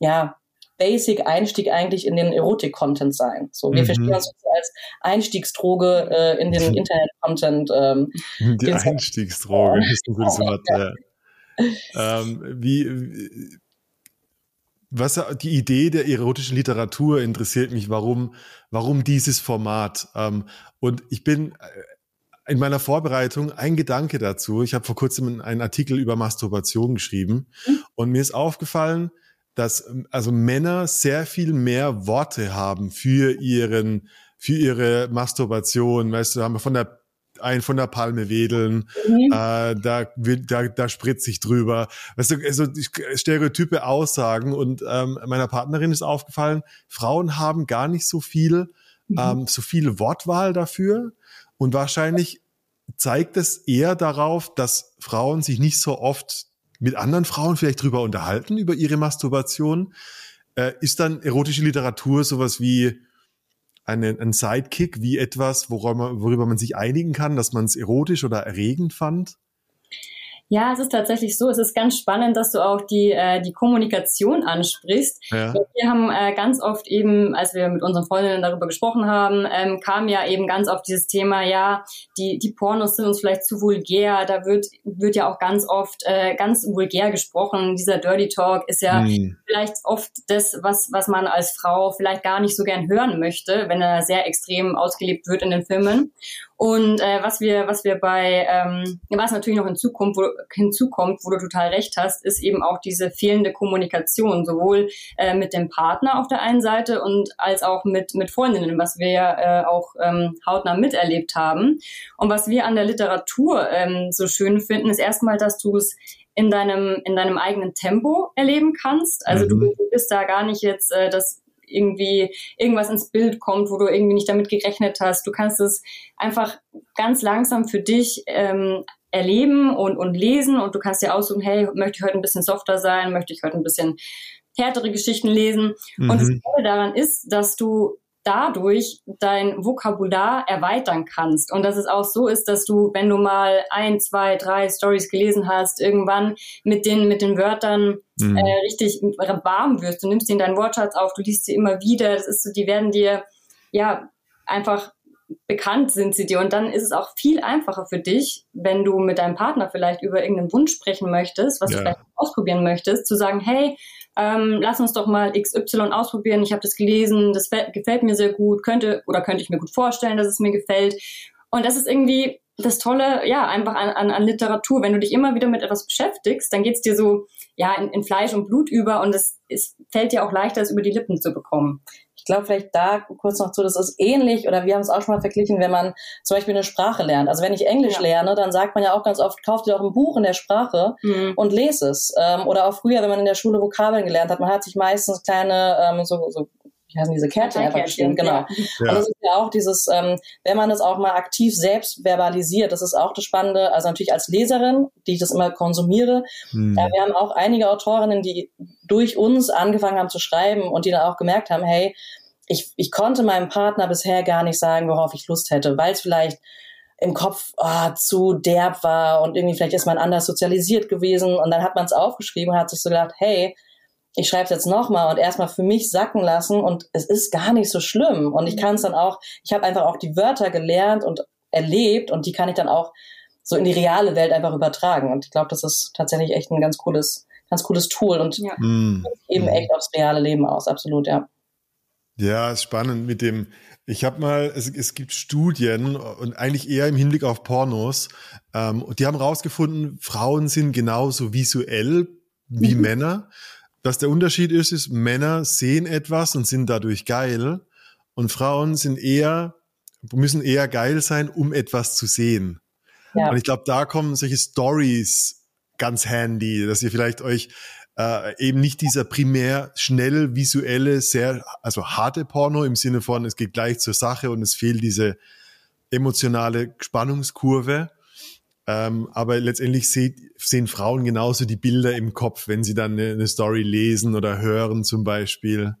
ja, 0.00 0.36
Basic 0.78 1.26
Einstieg 1.26 1.70
eigentlich 1.70 2.06
in 2.06 2.16
den 2.16 2.32
Erotik-Content 2.32 3.14
sein. 3.14 3.50
So, 3.52 3.72
wir 3.72 3.82
mhm. 3.82 3.86
verstehen 3.86 4.14
uns 4.14 4.32
als 4.56 4.72
Einstiegsdroge 5.00 6.08
äh, 6.10 6.42
in 6.42 6.50
den 6.50 6.62
Internet-Content. 6.76 7.70
Ähm, 7.72 8.10
Die 8.40 8.72
Einstiegsdroge 8.72 9.78
ist 9.78 10.08
ein 10.08 10.14
gutes 10.14 10.40
Wort. 10.40 10.60
Ja. 10.68 10.90
Ähm, 11.94 12.42
wie, 12.60 13.58
was 14.90 15.20
die 15.40 15.56
Idee 15.56 15.90
der 15.90 16.06
erotischen 16.06 16.56
Literatur 16.56 17.22
interessiert 17.22 17.72
mich, 17.72 17.88
warum, 17.88 18.34
warum 18.70 19.04
dieses 19.04 19.40
Format? 19.40 20.08
Ähm, 20.14 20.44
und 20.80 21.02
ich 21.08 21.24
bin 21.24 21.52
äh, 21.52 22.52
in 22.52 22.58
meiner 22.58 22.78
Vorbereitung 22.78 23.52
ein 23.52 23.76
Gedanke 23.76 24.18
dazu. 24.18 24.62
Ich 24.62 24.74
habe 24.74 24.84
vor 24.84 24.94
kurzem 24.94 25.40
einen 25.40 25.62
Artikel 25.62 25.98
über 25.98 26.16
Masturbation 26.16 26.94
geschrieben 26.94 27.46
mhm. 27.66 27.78
und 27.94 28.10
mir 28.10 28.20
ist 28.20 28.34
aufgefallen, 28.34 29.10
dass 29.54 29.84
also 30.10 30.32
Männer 30.32 30.86
sehr 30.86 31.26
viel 31.26 31.52
mehr 31.52 32.06
Worte 32.06 32.54
haben 32.54 32.90
für 32.90 33.32
ihren 33.40 34.08
für 34.38 34.54
ihre 34.54 35.08
Masturbation. 35.08 36.10
Weißt 36.10 36.34
du, 36.34 36.42
haben 36.42 36.54
wir 36.54 36.58
von 36.58 36.74
der 36.74 37.01
ein 37.42 37.62
von 37.62 37.76
der 37.76 37.86
Palme 37.86 38.28
wedeln, 38.28 38.88
mhm. 39.06 39.32
äh, 39.32 39.74
da, 39.74 40.06
da, 40.16 40.68
da 40.68 40.88
spritzt 40.88 41.24
sich 41.24 41.40
drüber. 41.40 41.88
Weißt 42.16 42.32
du, 42.32 42.36
also 42.44 42.66
stereotype 43.14 43.84
Aussagen 43.84 44.52
und 44.52 44.82
ähm, 44.88 45.18
meiner 45.26 45.48
Partnerin 45.48 45.92
ist 45.92 46.02
aufgefallen, 46.02 46.62
Frauen 46.88 47.38
haben 47.38 47.66
gar 47.66 47.88
nicht 47.88 48.06
so 48.06 48.20
viel, 48.20 48.70
mhm. 49.08 49.18
ähm, 49.18 49.46
so 49.46 49.62
viel 49.62 49.98
Wortwahl 49.98 50.52
dafür. 50.52 51.12
Und 51.56 51.74
wahrscheinlich 51.74 52.42
zeigt 52.96 53.36
es 53.36 53.58
eher 53.58 53.94
darauf, 53.94 54.54
dass 54.54 54.94
Frauen 54.98 55.42
sich 55.42 55.58
nicht 55.58 55.80
so 55.80 55.98
oft 55.98 56.46
mit 56.80 56.96
anderen 56.96 57.24
Frauen 57.24 57.56
vielleicht 57.56 57.82
drüber 57.82 58.02
unterhalten, 58.02 58.58
über 58.58 58.74
ihre 58.74 58.96
Masturbation. 58.96 59.94
Äh, 60.54 60.72
ist 60.80 61.00
dann 61.00 61.22
erotische 61.22 61.62
Literatur 61.62 62.24
sowas 62.24 62.60
wie 62.60 63.00
eine, 63.84 64.16
ein 64.20 64.32
Sidekick, 64.32 65.00
wie 65.00 65.18
etwas, 65.18 65.70
worüber, 65.70 66.20
worüber 66.20 66.46
man 66.46 66.58
sich 66.58 66.76
einigen 66.76 67.12
kann, 67.12 67.36
dass 67.36 67.52
man 67.52 67.64
es 67.64 67.76
erotisch 67.76 68.24
oder 68.24 68.40
erregend 68.40 68.92
fand? 68.92 69.36
Ja, 70.52 70.70
es 70.70 70.80
ist 70.80 70.92
tatsächlich 70.92 71.38
so. 71.38 71.48
Es 71.48 71.56
ist 71.56 71.74
ganz 71.74 71.96
spannend, 71.96 72.36
dass 72.36 72.52
du 72.52 72.60
auch 72.62 72.82
die, 72.82 73.10
äh, 73.10 73.40
die 73.40 73.54
Kommunikation 73.54 74.42
ansprichst. 74.42 75.18
Ja. 75.30 75.54
Wir 75.54 75.88
haben 75.88 76.10
äh, 76.10 76.34
ganz 76.34 76.60
oft 76.60 76.86
eben, 76.88 77.34
als 77.34 77.54
wir 77.54 77.70
mit 77.70 77.82
unseren 77.82 78.04
Freundinnen 78.04 78.42
darüber 78.42 78.66
gesprochen 78.66 79.06
haben, 79.06 79.46
ähm, 79.50 79.80
kam 79.80 80.08
ja 80.08 80.26
eben 80.26 80.46
ganz 80.46 80.68
oft 80.68 80.86
dieses 80.86 81.06
Thema, 81.06 81.42
ja, 81.42 81.86
die, 82.18 82.38
die 82.38 82.52
Pornos 82.52 82.96
sind 82.96 83.06
uns 83.06 83.20
vielleicht 83.20 83.46
zu 83.46 83.62
vulgär. 83.62 84.26
Da 84.26 84.44
wird, 84.44 84.66
wird 84.84 85.16
ja 85.16 85.32
auch 85.32 85.38
ganz 85.38 85.66
oft 85.66 86.02
äh, 86.04 86.34
ganz 86.34 86.66
vulgär 86.66 87.10
gesprochen. 87.10 87.74
Dieser 87.76 87.96
Dirty 87.96 88.28
Talk 88.28 88.64
ist 88.66 88.82
ja 88.82 89.02
hm. 89.02 89.38
vielleicht 89.46 89.76
oft 89.84 90.10
das, 90.28 90.60
was, 90.62 90.90
was 90.92 91.08
man 91.08 91.26
als 91.26 91.52
Frau 91.52 91.92
vielleicht 91.92 92.22
gar 92.22 92.40
nicht 92.40 92.58
so 92.58 92.64
gern 92.64 92.90
hören 92.90 93.18
möchte, 93.20 93.70
wenn 93.70 93.80
er 93.80 94.02
sehr 94.02 94.26
extrem 94.26 94.76
ausgelebt 94.76 95.26
wird 95.28 95.40
in 95.40 95.50
den 95.50 95.64
Filmen. 95.64 96.12
Und 96.62 97.00
äh, 97.00 97.20
was 97.24 97.40
wir, 97.40 97.66
was 97.66 97.82
wir 97.82 97.96
bei, 97.96 98.46
ähm, 98.48 99.00
was 99.10 99.32
natürlich 99.32 99.58
noch 99.58 99.66
in 99.66 99.74
Zukunft, 99.74 100.16
wo, 100.16 100.28
hinzukommt, 100.54 101.18
wo 101.24 101.30
du 101.30 101.38
total 101.38 101.70
recht 101.70 101.96
hast, 101.96 102.24
ist 102.24 102.40
eben 102.40 102.62
auch 102.62 102.78
diese 102.78 103.10
fehlende 103.10 103.52
Kommunikation, 103.52 104.44
sowohl 104.46 104.88
äh, 105.18 105.34
mit 105.34 105.54
dem 105.54 105.70
Partner 105.70 106.20
auf 106.20 106.28
der 106.28 106.40
einen 106.40 106.62
Seite 106.62 107.02
und 107.02 107.30
als 107.36 107.64
auch 107.64 107.82
mit, 107.84 108.14
mit 108.14 108.30
Freundinnen, 108.30 108.78
was 108.78 108.96
wir 108.96 109.10
ja 109.10 109.62
äh, 109.62 109.64
auch 109.64 109.96
ähm, 110.00 110.38
hautnah 110.46 110.76
miterlebt 110.76 111.34
haben. 111.34 111.80
Und 112.16 112.30
was 112.30 112.46
wir 112.46 112.64
an 112.64 112.76
der 112.76 112.84
Literatur 112.84 113.68
ähm, 113.68 114.12
so 114.12 114.28
schön 114.28 114.60
finden, 114.60 114.88
ist 114.88 115.00
erstmal, 115.00 115.38
dass 115.38 115.58
du 115.58 115.76
es 115.76 115.96
in 116.36 116.48
deinem, 116.48 117.02
in 117.04 117.16
deinem 117.16 117.38
eigenen 117.38 117.74
Tempo 117.74 118.30
erleben 118.36 118.72
kannst. 118.72 119.26
Also 119.26 119.46
mhm. 119.46 119.48
du, 119.48 119.56
du 119.76 119.90
bist 119.90 120.12
da 120.12 120.22
gar 120.22 120.44
nicht 120.44 120.62
jetzt 120.62 120.92
äh, 120.92 121.10
das 121.10 121.41
irgendwie 121.72 122.34
irgendwas 122.56 122.90
ins 122.90 123.10
Bild 123.10 123.40
kommt, 123.40 123.70
wo 123.70 123.78
du 123.78 123.86
irgendwie 123.86 124.14
nicht 124.14 124.28
damit 124.28 124.48
gerechnet 124.48 124.98
hast. 125.00 125.26
Du 125.26 125.32
kannst 125.32 125.60
es 125.60 125.82
einfach 126.16 126.58
ganz 126.94 127.22
langsam 127.22 127.66
für 127.66 127.80
dich 127.80 128.22
ähm, 128.26 128.84
erleben 129.10 129.76
und, 129.76 129.96
und 129.96 130.14
lesen 130.14 130.58
und 130.58 130.74
du 130.74 130.78
kannst 130.78 131.02
dir 131.02 131.14
aussuchen, 131.14 131.42
hey, 131.42 131.68
möchte 131.74 131.98
ich 131.98 132.02
heute 132.02 132.14
ein 132.14 132.22
bisschen 132.22 132.42
softer 132.42 132.78
sein, 132.78 133.12
möchte 133.12 133.32
ich 133.32 133.42
heute 133.44 133.56
ein 133.56 133.62
bisschen 133.62 133.96
härtere 134.56 134.90
Geschichten 134.90 135.28
lesen. 135.28 135.74
Mhm. 135.98 136.10
Und 136.10 136.20
das 136.20 136.28
Tolle 136.28 136.64
daran 136.64 136.94
ist, 136.94 137.32
dass 137.32 137.56
du 137.56 137.98
dadurch 138.24 139.00
dein 139.06 139.64
Vokabular 139.64 140.44
erweitern 140.48 141.04
kannst. 141.04 141.52
Und 141.52 141.64
dass 141.64 141.76
es 141.76 141.86
auch 141.86 142.04
so 142.04 142.28
ist, 142.28 142.44
dass 142.44 142.64
du, 142.64 142.90
wenn 142.94 143.08
du 143.08 143.16
mal 143.16 143.64
ein, 143.70 144.00
zwei, 144.00 144.36
drei 144.36 144.68
Stories 144.68 145.10
gelesen 145.10 145.48
hast, 145.48 145.80
irgendwann 145.80 146.36
mit 146.64 146.86
den, 146.86 147.08
mit 147.08 147.22
den 147.22 147.36
Wörtern 147.36 147.98
mhm. 148.18 148.36
äh, 148.36 148.54
richtig 148.64 149.00
warm 149.02 149.82
wirst. 149.82 150.02
Du 150.02 150.08
nimmst 150.08 150.26
sie 150.26 150.34
in 150.34 150.38
deinen 150.38 150.56
Wortschatz 150.56 150.94
auf, 150.94 151.12
du 151.14 151.22
liest 151.22 151.46
sie 151.46 151.54
immer 151.54 151.80
wieder. 151.80 152.14
Das 152.14 152.28
ist 152.28 152.42
so, 152.42 152.50
die 152.52 152.66
werden 152.66 152.90
dir 152.90 153.24
ja 153.72 154.08
einfach 154.46 154.92
bekannt 155.46 155.90
sind 155.90 156.14
sie 156.14 156.26
dir. 156.26 156.40
Und 156.40 156.52
dann 156.52 156.70
ist 156.70 156.82
es 156.82 156.92
auch 156.92 157.10
viel 157.16 157.40
einfacher 157.40 157.86
für 157.86 157.98
dich, 157.98 158.44
wenn 158.52 158.84
du 158.84 158.98
mit 158.98 159.18
deinem 159.18 159.34
Partner 159.34 159.70
vielleicht 159.70 160.02
über 160.02 160.22
irgendeinen 160.22 160.52
Wunsch 160.52 160.72
sprechen 160.72 161.10
möchtest, 161.10 161.60
was 161.60 161.70
ja. 161.70 161.76
du 161.76 161.82
vielleicht 161.82 162.00
ausprobieren 162.16 162.62
möchtest, 162.62 163.06
zu 163.06 163.16
sagen, 163.16 163.40
hey, 163.40 163.76
ähm, 164.16 164.58
lass 164.60 164.80
uns 164.80 164.92
doch 164.92 165.06
mal 165.06 165.32
XY 165.32 165.90
ausprobieren. 165.90 166.42
Ich 166.42 166.52
habe 166.52 166.62
das 166.62 166.76
gelesen, 166.76 167.32
das 167.32 167.48
gefällt 167.50 168.02
mir 168.02 168.14
sehr 168.14 168.32
gut, 168.32 168.62
könnte 168.62 169.02
oder 169.06 169.22
könnte 169.22 169.42
ich 169.42 169.50
mir 169.50 169.58
gut 169.58 169.72
vorstellen, 169.72 170.16
dass 170.16 170.26
es 170.26 170.38
mir 170.38 170.52
gefällt. 170.52 170.94
Und 171.50 171.64
das 171.64 171.76
ist 171.76 171.88
irgendwie 171.88 172.40
das 172.58 172.78
Tolle, 172.78 173.26
ja, 173.26 173.46
einfach 173.46 173.74
an, 173.74 173.90
an, 173.90 174.10
an 174.10 174.22
Literatur. 174.22 174.82
Wenn 174.82 174.92
du 174.92 174.98
dich 174.98 175.12
immer 175.12 175.34
wieder 175.34 175.48
mit 175.48 175.62
etwas 175.62 175.86
beschäftigst, 175.86 176.52
dann 176.52 176.62
geht's 176.62 176.82
dir 176.82 176.94
so, 176.94 177.26
ja, 177.56 177.74
in, 177.74 177.90
in 177.90 178.04
Fleisch 178.04 178.34
und 178.34 178.46
Blut 178.46 178.70
über 178.70 179.02
und 179.02 179.14
es, 179.14 179.40
es 179.48 179.76
fällt 179.90 180.12
dir 180.12 180.24
auch 180.24 180.32
leichter, 180.32 180.60
es 180.60 180.70
über 180.70 180.82
die 180.82 180.90
Lippen 180.90 181.20
zu 181.20 181.32
bekommen. 181.32 181.82
Ich 182.22 182.26
glaube 182.26 182.46
vielleicht 182.46 182.72
da 182.72 183.00
kurz 183.00 183.40
noch 183.40 183.50
zu, 183.50 183.64
das 183.64 183.74
ist 183.74 183.96
ähnlich 183.98 184.46
oder 184.46 184.64
wir 184.64 184.74
haben 184.74 184.80
es 184.80 184.90
auch 184.90 185.02
schon 185.02 185.16
mal 185.16 185.20
verglichen, 185.20 185.58
wenn 185.58 185.72
man 185.72 185.92
zum 186.22 186.36
Beispiel 186.36 186.54
eine 186.54 186.62
Sprache 186.62 187.02
lernt. 187.02 187.28
Also 187.28 187.42
wenn 187.42 187.52
ich 187.52 187.66
Englisch 187.66 187.96
ja. 187.96 188.00
lerne, 188.00 188.36
dann 188.36 188.52
sagt 188.52 188.76
man 188.76 188.84
ja 188.84 188.92
auch 188.92 189.02
ganz 189.02 189.18
oft, 189.18 189.44
kauft 189.44 189.66
dir 189.66 189.72
doch 189.72 189.80
ein 189.80 189.92
Buch 189.92 190.16
in 190.16 190.22
der 190.22 190.32
Sprache 190.32 190.94
mhm. 191.02 191.32
und 191.34 191.52
lese 191.52 191.90
es. 191.90 192.14
Ähm, 192.16 192.46
oder 192.46 192.68
auch 192.68 192.74
früher, 192.74 193.02
wenn 193.02 193.10
man 193.10 193.18
in 193.18 193.24
der 193.24 193.34
Schule 193.34 193.60
Vokabeln 193.60 194.04
gelernt 194.04 194.30
hat, 194.30 194.38
man 194.38 194.50
hat 194.50 194.62
sich 194.62 194.76
meistens 194.76 195.24
kleine 195.24 195.76
ähm, 195.82 196.04
so, 196.04 196.30
so 196.30 196.48
wie 196.94 197.00
heißen 197.00 197.14
diese 197.14 197.28
Kärtchen 197.28 197.62
einfach 197.62 197.84
geschrieben, 197.84 198.16
genau. 198.16 198.32
Ja. 198.32 198.46
Und 198.80 198.88
das 198.88 199.08
ist 199.08 199.16
ja 199.22 199.34
auch 199.34 199.50
dieses, 199.50 199.86
ähm, 199.92 200.18
wenn 200.44 200.56
man 200.56 200.70
das 200.70 200.80
auch 200.80 200.98
mal 200.98 201.12
aktiv 201.12 201.54
selbst 201.54 202.00
verbalisiert, 202.04 202.72
das 202.72 202.82
ist 202.82 202.94
auch 202.94 203.12
das 203.12 203.24
Spannende, 203.24 203.72
also 203.72 203.88
natürlich 203.88 204.12
als 204.12 204.28
Leserin, 204.28 204.88
die 205.06 205.14
ich 205.14 205.20
das 205.20 205.30
immer 205.30 205.50
konsumiere, 205.50 206.24
hm. 206.50 206.76
äh, 206.76 206.88
wir 206.92 207.02
haben 207.02 207.12
auch 207.12 207.30
einige 207.32 207.70
Autorinnen, 207.70 208.22
die 208.22 208.50
durch 208.86 209.16
uns 209.16 209.50
angefangen 209.50 209.98
haben 209.98 210.08
zu 210.08 210.18
schreiben 210.18 210.62
und 210.62 210.84
die 210.84 210.90
dann 210.90 211.02
auch 211.02 211.16
gemerkt 211.16 211.50
haben, 211.50 211.64
hey, 211.64 211.94
ich, 212.46 212.72
ich 212.76 212.90
konnte 212.90 213.22
meinem 213.22 213.48
Partner 213.48 213.86
bisher 213.86 214.22
gar 214.22 214.42
nicht 214.42 214.58
sagen, 214.58 214.88
worauf 214.88 215.14
ich 215.14 215.26
Lust 215.28 215.50
hätte, 215.50 215.76
weil 215.78 215.92
es 215.92 216.00
vielleicht 216.00 216.38
im 216.98 217.14
Kopf 217.14 217.52
oh, 217.56 217.90
zu 217.96 218.34
derb 218.34 218.84
war 218.84 219.22
und 219.22 219.36
irgendwie 219.36 219.56
vielleicht 219.56 219.74
ist 219.74 219.86
man 219.86 219.98
anders 219.98 220.24
sozialisiert 220.26 220.88
gewesen 220.88 221.34
und 221.36 221.50
dann 221.50 221.62
hat 221.62 221.74
man 221.74 221.84
es 221.84 221.92
aufgeschrieben 221.92 222.54
und 222.54 222.60
hat 222.60 222.70
sich 222.70 222.80
so 222.80 222.90
gedacht, 222.90 223.14
hey, 223.18 223.56
ich 224.14 224.28
schreibe 224.28 224.44
es 224.44 224.50
jetzt 224.50 224.66
nochmal 224.66 225.10
und 225.10 225.18
erstmal 225.18 225.48
für 225.48 225.62
mich 225.62 225.90
sacken 225.90 226.20
lassen 226.20 226.60
und 226.60 226.88
es 226.92 227.08
ist 227.08 227.32
gar 227.32 227.52
nicht 227.52 227.70
so 227.70 227.80
schlimm 227.80 228.32
und 228.32 228.46
ich 228.46 228.56
kann 228.56 228.74
es 228.74 228.82
dann 228.82 228.94
auch, 228.94 229.20
ich 229.42 229.52
habe 229.52 229.64
einfach 229.64 229.82
auch 229.82 229.96
die 229.96 230.16
Wörter 230.16 230.50
gelernt 230.50 231.04
und 231.04 231.20
erlebt 231.50 232.10
und 232.10 232.26
die 232.26 232.32
kann 232.32 232.48
ich 232.48 232.54
dann 232.54 232.68
auch 232.68 232.92
so 233.42 233.56
in 233.56 233.64
die 233.64 233.72
reale 233.72 234.14
Welt 234.14 234.32
einfach 234.32 234.54
übertragen 234.54 235.12
und 235.12 235.24
ich 235.24 235.30
glaube, 235.30 235.48
das 235.48 235.64
ist 235.64 235.92
tatsächlich 235.94 236.32
echt 236.32 236.50
ein 236.50 236.60
ganz 236.60 236.76
cooles, 236.76 237.26
ganz 237.48 237.62
cooles 237.62 237.88
Tool 237.88 238.18
und 238.18 238.38
ja. 238.38 238.54
mm. 238.58 239.04
eben 239.28 239.48
echt 239.48 239.72
aufs 239.74 239.90
reale 239.96 240.20
Leben 240.20 240.46
aus, 240.46 240.68
absolut, 240.68 241.06
ja. 241.06 241.28
Ja, 242.16 242.52
ist 242.52 242.62
spannend 242.62 243.06
mit 243.06 243.22
dem, 243.22 243.46
ich 243.86 244.04
habe 244.04 244.20
mal, 244.20 244.52
es, 244.54 244.68
es, 244.68 244.94
gibt 244.94 245.12
Studien 245.12 245.96
und 245.96 246.34
eigentlich 246.34 246.68
eher 246.68 246.86
im 246.86 246.94
Hinblick 246.94 247.24
auf 247.24 247.42
Pornos, 247.42 248.10
ähm, 248.54 248.82
und 248.82 248.98
die 248.98 249.06
haben 249.06 249.16
rausgefunden, 249.16 249.98
Frauen 250.00 250.48
sind 250.48 250.72
genauso 250.72 251.32
visuell 251.32 252.06
wie 252.48 252.74
mhm. 252.74 252.80
Männer. 252.80 253.30
Dass 253.82 253.98
der 253.98 254.10
Unterschied 254.10 254.52
ist, 254.52 254.72
ist, 254.72 254.90
Männer 254.90 255.44
sehen 255.44 255.86
etwas 255.86 256.36
und 256.36 256.46
sind 256.46 256.66
dadurch 256.66 257.04
geil 257.04 257.60
und 258.14 258.30
Frauen 258.30 258.76
sind 258.76 258.98
eher, 258.98 259.56
müssen 260.12 260.42
eher 260.42 260.68
geil 260.68 261.00
sein, 261.02 261.28
um 261.28 261.52
etwas 261.52 261.96
zu 261.96 262.06
sehen. 262.06 262.60
Ja. 263.14 263.30
Und 263.30 263.36
ich 263.36 263.42
glaube, 263.42 263.64
da 263.66 263.84
kommen 263.84 264.16
solche 264.16 264.36
Stories 264.36 265.42
ganz 265.78 266.06
handy, 266.06 266.66
dass 266.66 266.82
ihr 266.82 266.90
vielleicht 266.90 267.22
euch 267.22 267.48
äh, 267.98 268.36
eben 268.44 268.60
nicht 268.60 268.80
dieser 268.80 269.04
primär 269.04 269.72
schnell 269.74 270.34
visuelle, 270.34 271.00
sehr, 271.00 271.44
also 271.62 271.84
harte 271.84 272.24
Porno 272.24 272.64
im 272.64 272.76
Sinne 272.76 273.00
von, 273.00 273.24
es 273.24 273.36
geht 273.36 273.52
gleich 273.52 273.80
zur 273.80 273.94
Sache 273.94 274.30
und 274.30 274.42
es 274.42 274.54
fehlt 274.54 274.82
diese 274.82 275.18
emotionale 275.90 276.74
Spannungskurve. 276.78 277.90
Ähm, 278.66 279.08
aber 279.12 279.40
letztendlich 279.40 279.90
seht, 279.90 280.20
sehen 280.36 280.68
Frauen 280.68 281.04
genauso 281.04 281.44
die 281.44 281.56
Bilder 281.56 281.96
im 281.96 282.14
Kopf, 282.14 282.46
wenn 282.46 282.62
sie 282.62 282.74
dann 282.74 282.92
eine, 282.92 283.12
eine 283.12 283.26
Story 283.26 283.62
lesen 283.62 284.14
oder 284.14 284.40
hören 284.40 284.84
zum 284.84 285.02
Beispiel. 285.02 285.74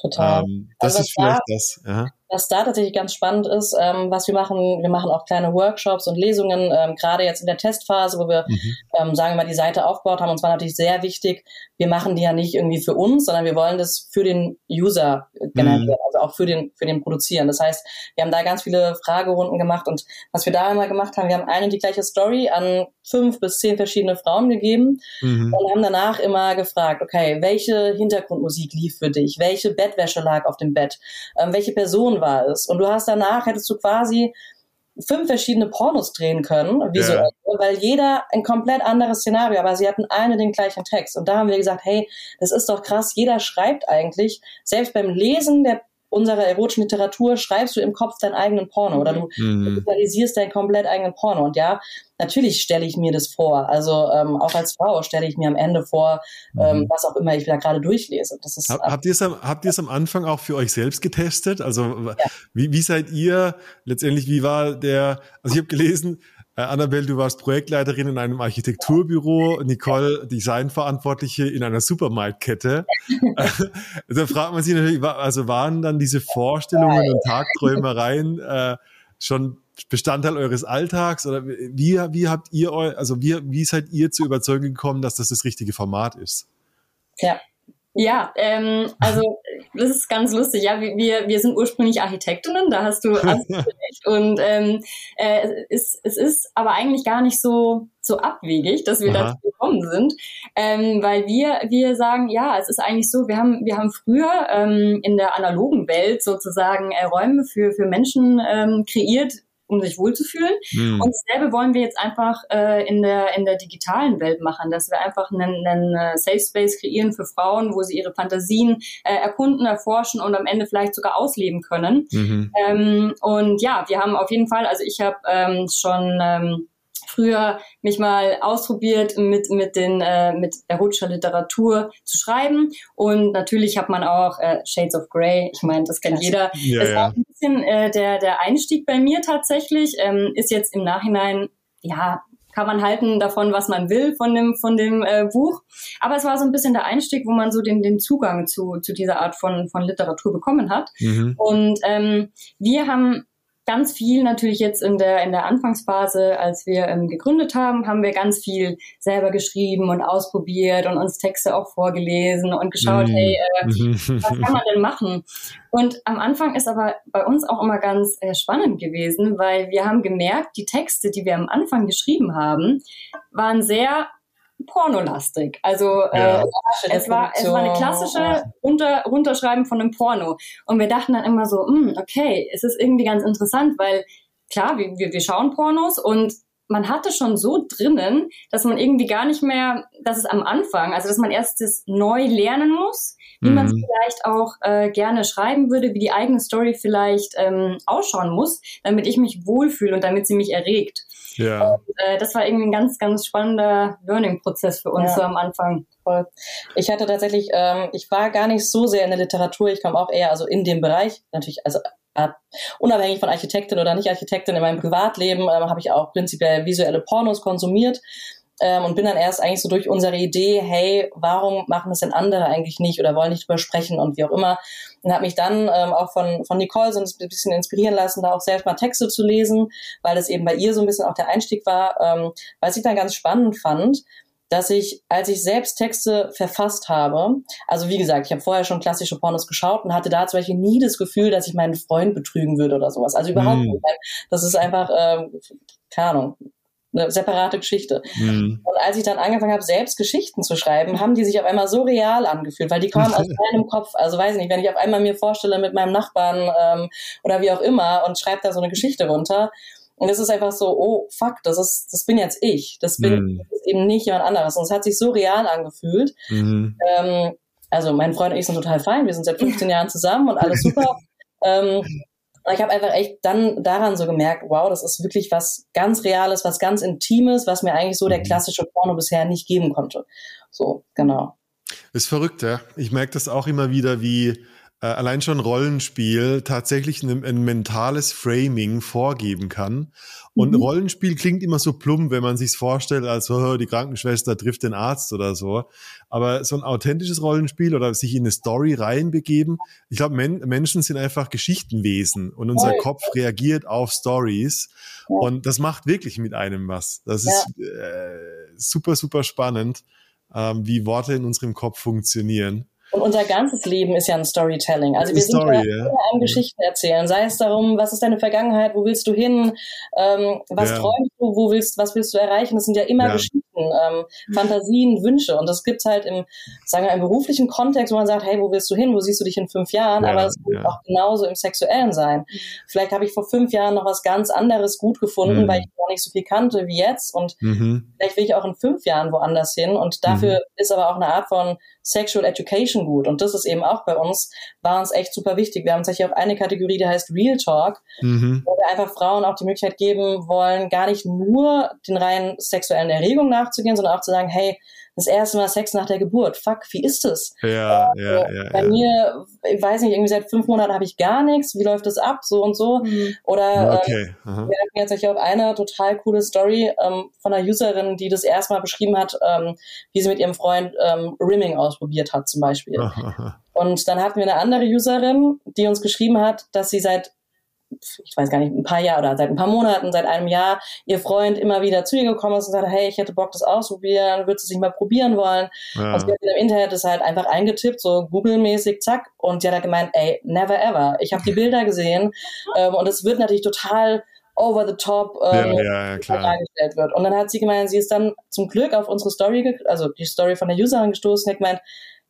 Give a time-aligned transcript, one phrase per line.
[0.00, 0.44] Total.
[0.44, 1.80] Ähm, das also ist vielleicht da, das.
[1.86, 2.06] Ja.
[2.28, 6.06] Was da tatsächlich ganz spannend ist, ähm, was wir machen, wir machen auch kleine Workshops
[6.06, 8.58] und Lesungen, ähm, gerade jetzt in der Testphase, wo wir, mhm.
[8.98, 10.30] ähm, sagen wir mal, die Seite aufgebaut haben.
[10.30, 11.44] Und zwar natürlich sehr wichtig,
[11.76, 15.28] wir machen die ja nicht irgendwie für uns, sondern wir wollen das für den User
[15.54, 15.96] generieren, mhm.
[16.06, 17.46] also auch für den, für den Produzieren.
[17.46, 21.16] Das heißt, wir haben da ganz viele Fragerunden gemacht und was wir da einmal gemacht
[21.16, 25.52] haben, wir haben eine die gleiche Story an fünf bis zehn verschiedene Frauen gegeben mhm.
[25.52, 29.36] und haben danach immer gefragt, okay, welche Hintergrundmusik lief für dich?
[29.38, 30.98] Welche Bettwäsche lag auf dem Bett?
[31.38, 32.66] Ähm, welche Person war es?
[32.66, 34.34] Und du hast danach, hättest du quasi
[35.06, 37.58] fünf verschiedene Pornos drehen können, visuell, ja.
[37.58, 41.16] weil jeder ein komplett anderes Szenario, aber sie hatten alle den gleichen Text.
[41.16, 45.08] Und da haben wir gesagt, hey, das ist doch krass, jeder schreibt eigentlich, selbst beim
[45.08, 45.82] Lesen der
[46.14, 49.76] unserer erotischen Literatur schreibst du im Kopf deinen eigenen Porno oder du mhm.
[49.76, 51.44] visualisierst deinen komplett eigenen Porno.
[51.44, 51.80] Und ja,
[52.18, 53.68] natürlich stelle ich mir das vor.
[53.68, 56.20] Also ähm, auch als Frau stelle ich mir am Ende vor,
[56.58, 56.86] ähm, mhm.
[56.88, 58.38] was auch immer ich da gerade durchlese.
[58.42, 60.72] Das ist, Hab, habt ihr es am, habt ihr es am Anfang auch für euch
[60.72, 61.60] selbst getestet?
[61.60, 62.14] Also ja.
[62.52, 66.20] wie, wie seid ihr letztendlich, wie war der, also ich habe gelesen,
[66.56, 72.86] Annabelle, du warst Projektleiterin in einem Architekturbüro, Nicole Designverantwortliche in einer Supermarktkette.
[74.08, 78.76] da fragt man sich natürlich, also waren dann diese Vorstellungen und Tagträumereien äh,
[79.18, 79.58] schon
[79.88, 84.26] Bestandteil eures Alltags oder wie, wie habt ihr euch, also wie, wie seid ihr zur
[84.26, 86.46] Überzeugung gekommen, dass das das richtige Format ist?
[87.18, 87.40] Ja,
[87.94, 89.38] ja, ähm, also
[89.72, 90.64] das ist ganz lustig.
[90.64, 94.06] Ja, wir, wir sind ursprünglich Architektinnen, da hast du recht.
[94.06, 94.82] Und ähm,
[95.16, 99.30] äh, es, es ist aber eigentlich gar nicht so so abwegig, dass wir Aha.
[99.30, 100.14] dazu gekommen sind,
[100.56, 103.28] ähm, weil wir wir sagen, ja, es ist eigentlich so.
[103.28, 107.86] Wir haben wir haben früher ähm, in der analogen Welt sozusagen äh, Räume für für
[107.86, 109.34] Menschen ähm, kreiert,
[109.66, 110.54] um sich wohlzufühlen.
[110.72, 111.00] Mhm.
[111.00, 114.90] Und dasselbe wollen wir jetzt einfach äh, in, der, in der digitalen Welt machen, dass
[114.90, 119.14] wir einfach einen, einen äh, Safe Space kreieren für Frauen, wo sie ihre Fantasien äh,
[119.14, 122.06] erkunden, erforschen und am Ende vielleicht sogar ausleben können.
[122.10, 122.52] Mhm.
[122.66, 126.68] Ähm, und ja, wir haben auf jeden Fall, also ich habe ähm, schon ähm,
[127.14, 132.70] früher mich mal ausprobiert, mit, mit, den, äh, mit erotischer Literatur zu schreiben.
[132.94, 135.50] Und natürlich hat man auch äh, Shades of Grey.
[135.52, 136.50] Ich meine, das kennt jeder.
[136.54, 139.94] Ja, das ein bisschen äh, der, der Einstieg bei mir tatsächlich.
[139.98, 141.48] Ähm, ist jetzt im Nachhinein,
[141.82, 142.22] ja,
[142.54, 145.62] kann man halten davon, was man will von dem, von dem äh, Buch.
[146.00, 148.78] Aber es war so ein bisschen der Einstieg, wo man so den, den Zugang zu,
[148.80, 150.90] zu dieser Art von, von Literatur bekommen hat.
[151.00, 151.34] Mhm.
[151.36, 153.26] Und ähm, wir haben
[153.66, 158.02] ganz viel natürlich jetzt in der, in der Anfangsphase, als wir ähm, gegründet haben, haben
[158.02, 163.12] wir ganz viel selber geschrieben und ausprobiert und uns Texte auch vorgelesen und geschaut, mm.
[163.12, 165.24] hey, äh, was kann man denn machen?
[165.70, 169.84] Und am Anfang ist aber bei uns auch immer ganz äh, spannend gewesen, weil wir
[169.84, 172.82] haben gemerkt, die Texte, die wir am Anfang geschrieben haben,
[173.32, 174.08] waren sehr
[174.66, 175.58] pornolastig.
[175.62, 176.42] Also äh, ja.
[176.42, 176.46] äh,
[176.90, 180.36] es, war, es war eine klassische runter, Runterschreiben von einem Porno.
[180.66, 184.04] Und wir dachten dann immer so, mh, hm, okay, es ist irgendwie ganz interessant, weil
[184.50, 186.32] klar, wir, wir, wir schauen Pornos und
[186.68, 190.94] man hatte schon so drinnen, dass man irgendwie gar nicht mehr, dass es am Anfang,
[190.94, 193.54] also dass man erst das neu lernen muss, wie mhm.
[193.54, 198.30] man es vielleicht auch äh, gerne schreiben würde, wie die eigene Story vielleicht ähm, ausschauen
[198.30, 201.04] muss, damit ich mich wohlfühle und damit sie mich erregt.
[201.36, 201.74] Ja.
[201.74, 205.16] Und, äh, das war irgendwie ein ganz, ganz spannender Learning-Prozess für uns ja.
[205.16, 205.86] so am Anfang.
[206.02, 206.26] Voll.
[206.74, 209.98] Ich hatte tatsächlich, ähm, ich war gar nicht so sehr in der Literatur, ich komme
[209.98, 211.78] auch eher also in dem Bereich, natürlich, also
[212.14, 212.28] äh,
[212.78, 217.00] unabhängig von Architektin oder nicht Architektin, in meinem Privatleben ähm, habe ich auch prinzipiell visuelle
[217.00, 218.00] Pornos konsumiert
[218.60, 222.12] ähm, und bin dann erst eigentlich so durch unsere Idee, hey, warum machen das denn
[222.12, 224.58] andere eigentlich nicht oder wollen nicht drüber sprechen und wie auch immer.
[225.02, 228.32] Und habe mich dann ähm, auch von, von Nicole so ein bisschen inspirieren lassen, da
[228.32, 229.68] auch selbst mal Texte zu lesen,
[230.02, 232.82] weil das eben bei ihr so ein bisschen auch der Einstieg war, ähm, was ich
[232.82, 234.02] dann ganz spannend fand,
[234.50, 238.78] dass ich, als ich selbst Texte verfasst habe, also wie gesagt, ich habe vorher schon
[238.78, 242.14] klassische Pornos geschaut und hatte da zum Beispiel nie das Gefühl, dass ich meinen Freund
[242.14, 243.16] betrügen würde oder sowas.
[243.16, 243.70] Also überhaupt mm.
[243.72, 243.84] nicht.
[244.30, 245.40] Das ist einfach, ähm,
[245.90, 246.36] keine Ahnung,
[246.94, 248.02] eine separate Geschichte.
[248.16, 248.60] Mhm.
[248.62, 251.68] Und als ich dann angefangen habe, selbst Geschichten zu schreiben, haben die sich auf einmal
[251.68, 253.90] so real angefühlt, weil die kamen aus meinem Kopf.
[253.94, 256.90] Also weiß nicht, wenn ich auf einmal mir vorstelle mit meinem Nachbarn ähm,
[257.22, 259.50] oder wie auch immer und schreibe da so eine Geschichte runter.
[259.96, 262.78] Und es ist einfach so, oh fuck, das ist, das bin jetzt ich.
[262.80, 263.38] Das bin mhm.
[263.38, 264.56] das ist eben nicht jemand anderes.
[264.56, 266.12] Und es hat sich so real angefühlt.
[266.28, 266.76] Mhm.
[266.88, 267.32] Ähm,
[267.70, 269.06] also mein Freund und ich sind total fein.
[269.06, 270.96] Wir sind seit 15 Jahren zusammen und alles super.
[271.44, 271.82] ähm,
[272.52, 276.44] ich habe einfach echt dann daran so gemerkt, wow, das ist wirklich was ganz Reales,
[276.44, 278.24] was ganz Intimes, was mir eigentlich so der mhm.
[278.24, 280.04] klassische Porno bisher nicht geben konnte.
[280.50, 281.38] So, genau.
[281.92, 282.60] Ist verrückt, ja.
[282.76, 284.44] Ich merke das auch immer wieder, wie
[284.84, 289.92] äh, allein schon Rollenspiel tatsächlich ein, ein, mentales Framing vorgeben kann.
[290.34, 290.60] Und mhm.
[290.60, 294.74] Rollenspiel klingt immer so plump, wenn man sich's vorstellt, als oh, die Krankenschwester trifft den
[294.74, 295.64] Arzt oder so.
[296.14, 300.80] Aber so ein authentisches Rollenspiel oder sich in eine Story reinbegeben, ich glaube, Men Menschen
[300.80, 302.78] sind einfach Geschichtenwesen und unser ja.
[302.80, 304.68] Kopf reagiert auf Stories.
[305.08, 305.16] Ja.
[305.16, 307.02] Und das macht wirklich mit einem was.
[307.04, 308.16] Das ist äh,
[308.56, 309.82] super, super spannend,
[310.32, 312.66] ähm, wie Worte in unserem Kopf funktionieren.
[312.94, 314.96] Und unser ganzes Leben ist ja ein Storytelling.
[314.96, 315.92] Also wir Story, sind ja, ja.
[316.12, 317.08] am Geschichten erzählen.
[317.08, 319.56] Sei es darum, was ist deine Vergangenheit, wo willst du hin,
[319.96, 320.76] ähm, was ja.
[320.76, 322.54] träumst du, wo willst, was willst du erreichen?
[322.54, 323.14] Das sind ja immer ja.
[323.14, 325.36] Geschichten, ähm, Fantasien, Wünsche.
[325.36, 326.24] Und das gibt's halt im,
[326.66, 329.20] sagen wir, im beruflichen Kontext, wo man sagt, hey, wo willst du hin, wo siehst
[329.20, 330.04] du dich in fünf Jahren?
[330.04, 332.24] Aber es kann auch genauso im Sexuellen sein.
[332.68, 335.48] Vielleicht habe ich vor fünf Jahren noch was ganz anderes gut gefunden, mhm.
[335.48, 337.12] weil ich noch nicht so viel kannte wie jetzt.
[337.12, 337.92] Und mhm.
[337.98, 339.76] vielleicht will ich auch in fünf Jahren woanders hin.
[339.76, 340.54] Und dafür mhm.
[340.58, 343.08] ist aber auch eine Art von Sexual Education gut.
[343.08, 344.30] Und das ist eben auch bei uns,
[344.62, 345.64] war uns echt super wichtig.
[345.64, 348.42] Wir haben tatsächlich auch eine Kategorie, die heißt Real Talk, mhm.
[348.44, 352.90] wo wir einfach Frauen auch die Möglichkeit geben wollen, gar nicht nur den reinen sexuellen
[352.90, 354.58] Erregungen nachzugehen, sondern auch zu sagen, hey,
[354.96, 356.36] das erste Mal Sex nach der Geburt.
[356.36, 357.34] Fuck, wie ist das?
[357.42, 358.50] Ja, äh, ja, ja.
[358.52, 358.68] Bei ja.
[358.68, 361.54] mir, ich weiß nicht, irgendwie seit fünf Monaten habe ich gar nichts.
[361.56, 362.20] Wie läuft das ab?
[362.22, 362.80] So und so.
[362.84, 363.16] Mhm.
[363.24, 364.14] Oder okay.
[364.24, 368.24] äh, wir hatten jetzt auch eine total coole Story ähm, von einer Userin, die das
[368.24, 369.56] erstmal beschrieben hat, ähm,
[369.92, 372.78] wie sie mit ihrem Freund ähm, Rimming ausprobiert hat, zum Beispiel.
[373.52, 377.12] Und dann hatten wir eine andere Userin, die uns geschrieben hat, dass sie seit
[377.70, 380.60] ich weiß gar nicht, ein paar Jahre oder seit ein paar Monaten, seit einem Jahr,
[380.86, 383.42] ihr Freund immer wieder zu ihr gekommen ist und sagt, hey, ich hätte Bock, das
[383.42, 385.48] auszuprobieren, würdest du es nicht mal probieren wollen?
[385.74, 385.94] Ja.
[385.94, 389.54] Und sie hat im Internet das halt einfach eingetippt, so Google-mäßig, zack, und sie hat
[389.54, 390.96] halt gemeint, ey, never ever.
[391.00, 392.12] Ich habe die Bilder gesehen
[392.56, 394.04] ähm, und es wird natürlich total
[394.36, 396.94] over the top ähm, ja, ja, dargestellt wird.
[396.94, 400.04] Und dann hat sie gemeint, sie ist dann zum Glück auf unsere Story, also die
[400.04, 401.60] Story von der Userin gestoßen, hat gemeint,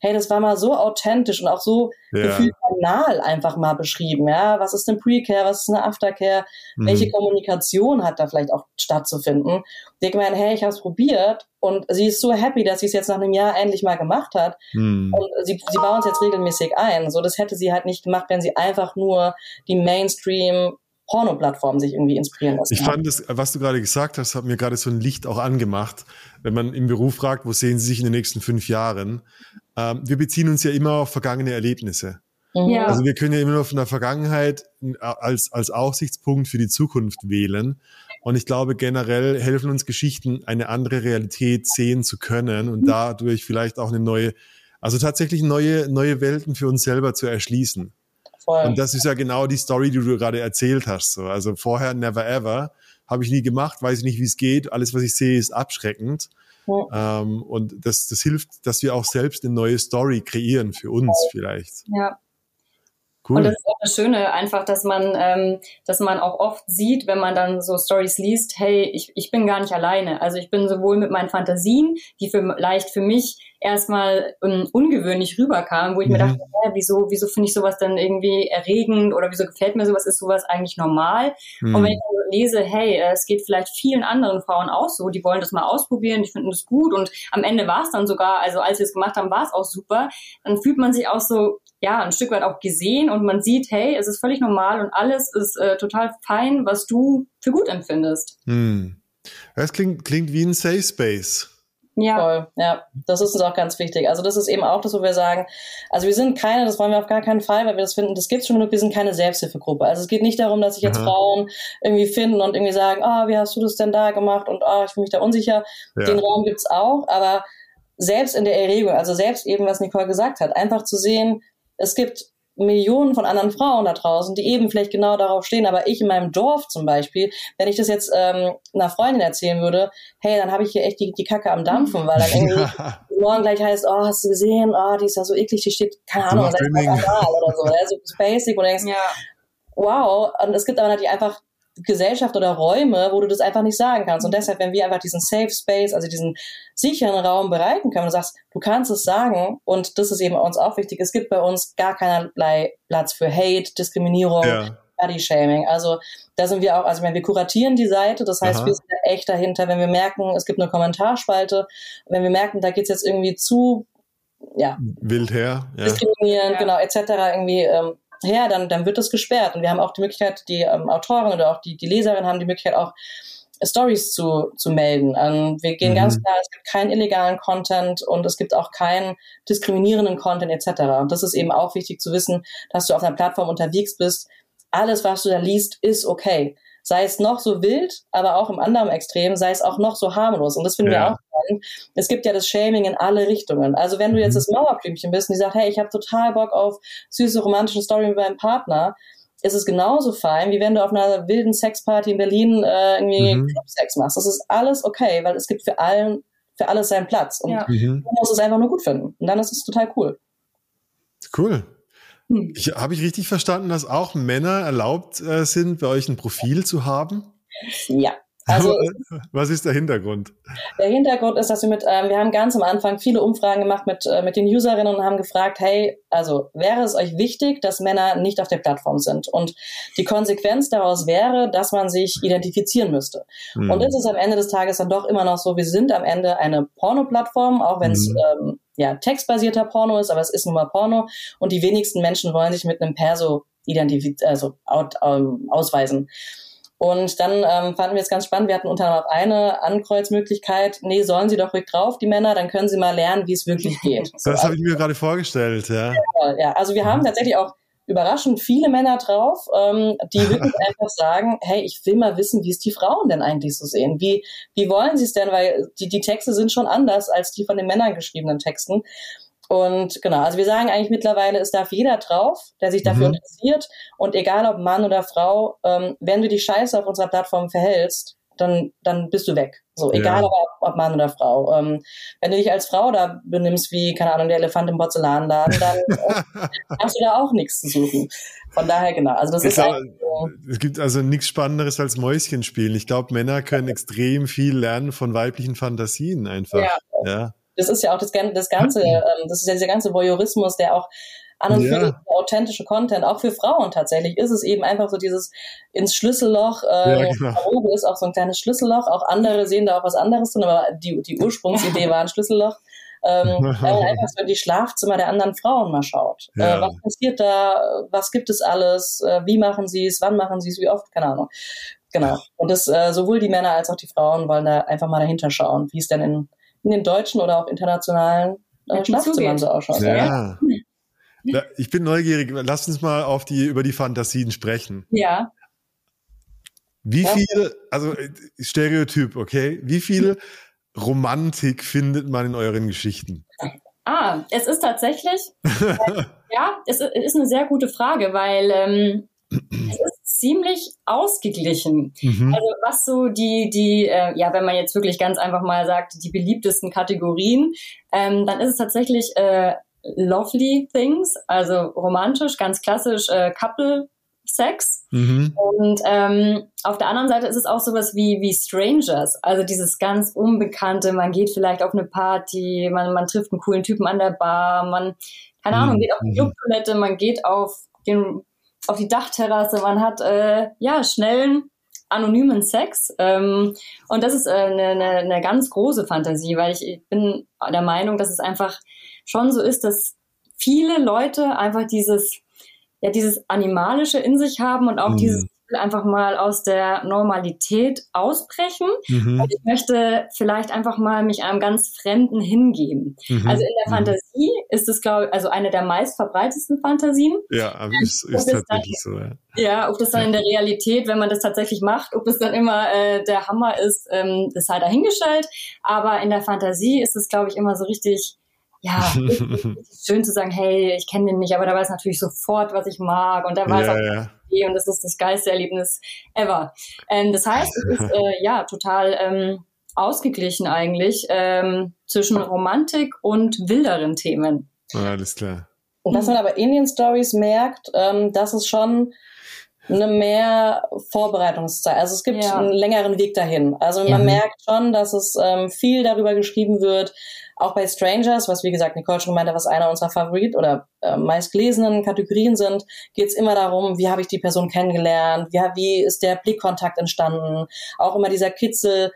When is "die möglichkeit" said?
169.92-170.44, 172.40-172.74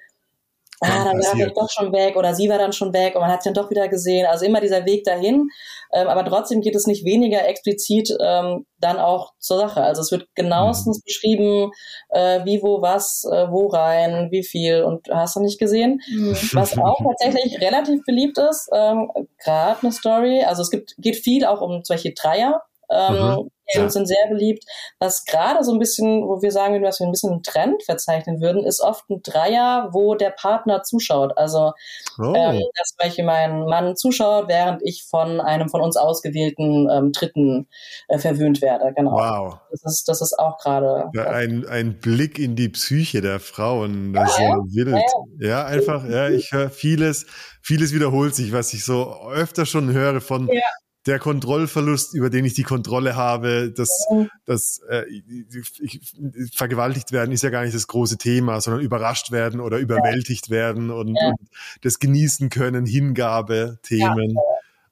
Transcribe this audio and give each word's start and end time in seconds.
ah, 0.80 1.04
dann 1.04 1.18
war 1.18 1.46
ich 1.46 1.52
doch 1.54 1.70
schon 1.70 1.92
weg 1.92 2.16
oder 2.16 2.34
sie 2.34 2.48
war 2.48 2.58
dann 2.58 2.72
schon 2.72 2.92
weg 2.92 3.14
und 3.14 3.20
man 3.20 3.30
hat 3.30 3.42
sie 3.42 3.48
dann 3.52 3.62
doch 3.62 3.70
wieder 3.70 3.88
gesehen. 3.88 4.26
Also 4.26 4.44
immer 4.44 4.60
dieser 4.60 4.84
Weg 4.84 5.04
dahin. 5.04 5.48
Ähm, 5.92 6.08
aber 6.08 6.24
trotzdem 6.24 6.60
geht 6.60 6.76
es 6.76 6.86
nicht 6.86 7.04
weniger 7.04 7.46
explizit 7.48 8.14
ähm, 8.20 8.66
dann 8.78 8.98
auch 8.98 9.32
zur 9.38 9.58
Sache. 9.58 9.82
Also 9.82 10.02
es 10.02 10.12
wird 10.12 10.26
genauestens 10.34 10.98
mhm. 10.98 11.02
beschrieben, 11.04 11.70
äh, 12.10 12.44
wie, 12.44 12.62
wo, 12.62 12.82
was, 12.82 13.24
äh, 13.24 13.50
wo 13.50 13.68
rein, 13.68 14.28
wie 14.30 14.44
viel 14.44 14.82
und 14.82 15.08
hast 15.10 15.36
du 15.36 15.40
nicht 15.40 15.58
gesehen. 15.58 16.00
Mhm. 16.10 16.36
Was 16.52 16.76
auch 16.78 16.98
tatsächlich 17.02 17.60
relativ 17.60 18.04
beliebt 18.04 18.38
ist, 18.38 18.68
ähm, 18.72 19.10
gerade 19.42 19.82
eine 19.82 19.92
Story. 19.92 20.44
Also 20.44 20.62
es 20.62 20.70
gibt, 20.70 20.94
geht 20.98 21.16
viel 21.16 21.44
auch 21.44 21.60
um 21.60 21.82
solche 21.84 22.12
Dreier. 22.12 22.62
Ähm, 22.90 23.14
mhm. 23.14 23.51
Ja. 23.74 23.88
sind 23.90 24.07
sehr 24.07 24.29
beliebt. 24.31 24.64
Was 24.98 25.24
gerade 25.24 25.62
so 25.62 25.72
ein 25.72 25.79
bisschen, 25.79 26.27
wo 26.27 26.40
wir 26.40 26.51
sagen 26.51 26.74
würden, 26.74 26.85
was 26.85 27.01
wir 27.01 27.07
ein 27.07 27.12
bisschen 27.12 27.33
einen 27.33 27.42
Trend 27.42 27.83
verzeichnen 27.83 28.40
würden, 28.40 28.64
ist 28.64 28.81
oft 28.81 29.09
ein 29.11 29.20
Dreier, 29.22 29.90
wo 29.92 30.14
der 30.14 30.31
Partner 30.31 30.83
zuschaut. 30.83 31.37
Also, 31.37 31.72
oh. 32.18 32.33
ähm, 32.35 32.62
dass 32.77 32.88
zum 32.88 32.96
Beispiel 32.98 33.24
mein 33.24 33.64
Mann 33.66 33.96
zuschaut, 33.96 34.48
während 34.48 34.81
ich 34.83 35.05
von 35.09 35.40
einem 35.40 35.68
von 35.68 35.83
uns 35.83 35.96
ausgewählten 35.96 36.88
ähm, 36.90 37.12
Dritten 37.12 37.68
äh, 38.09 38.18
verwöhnt 38.18 38.62
werde. 38.62 38.92
Genau. 38.96 39.12
Wow. 39.12 39.59
Das 39.70 39.85
ist, 39.85 40.09
das 40.09 40.22
ist 40.22 40.38
auch 40.38 40.59
gerade. 40.59 41.11
Ja, 41.14 41.27
ein, 41.27 41.66
ein 41.66 42.01
Blick 42.01 42.38
in 42.38 42.57
die 42.57 42.70
Psyche 42.70 43.20
der 43.20 43.38
Frauen. 43.38 44.14
Das 44.14 44.31
ist 44.31 44.38
ja, 44.38 44.57
wild. 44.57 45.03
Ja. 45.40 45.48
ja, 45.48 45.66
einfach, 45.66 46.09
ja, 46.09 46.29
ich 46.29 46.53
höre 46.53 46.70
vieles, 46.70 47.27
vieles 47.62 47.92
wiederholt 47.92 48.35
sich, 48.35 48.53
was 48.53 48.72
ich 48.72 48.85
so 48.85 49.14
öfter 49.31 49.66
schon 49.66 49.92
höre 49.92 50.20
von 50.22 50.48
der 51.09 51.18
Kontrollverlust, 51.18 52.14
über 52.14 52.29
den 52.29 52.44
ich 52.44 52.53
die 52.53 52.62
Kontrolle 52.62 53.16
habe, 53.16 53.73
das, 53.75 54.07
das 54.44 54.81
äh, 54.90 55.05
ich, 55.81 56.12
vergewaltigt 56.55 57.12
werden 57.12 57.33
ist 57.33 57.42
ja 57.42 57.51
gar 57.51 57.64
nicht 57.64 57.75
das 57.75 57.87
große 57.87 58.18
Thema, 58.18 58.61
sondern 58.61 58.83
überrascht 58.83 59.33
werden 59.33 59.61
oder 59.61 59.79
überwältigt 59.79 60.51
werden 60.51 60.90
und, 60.90 61.16
ja. 61.16 61.29
und 61.29 61.38
das 61.81 61.99
genießen 61.99 62.51
können, 62.51 62.85
Hingabe, 62.85 63.79
Themen. 63.83 64.35
Ja. 64.35 64.42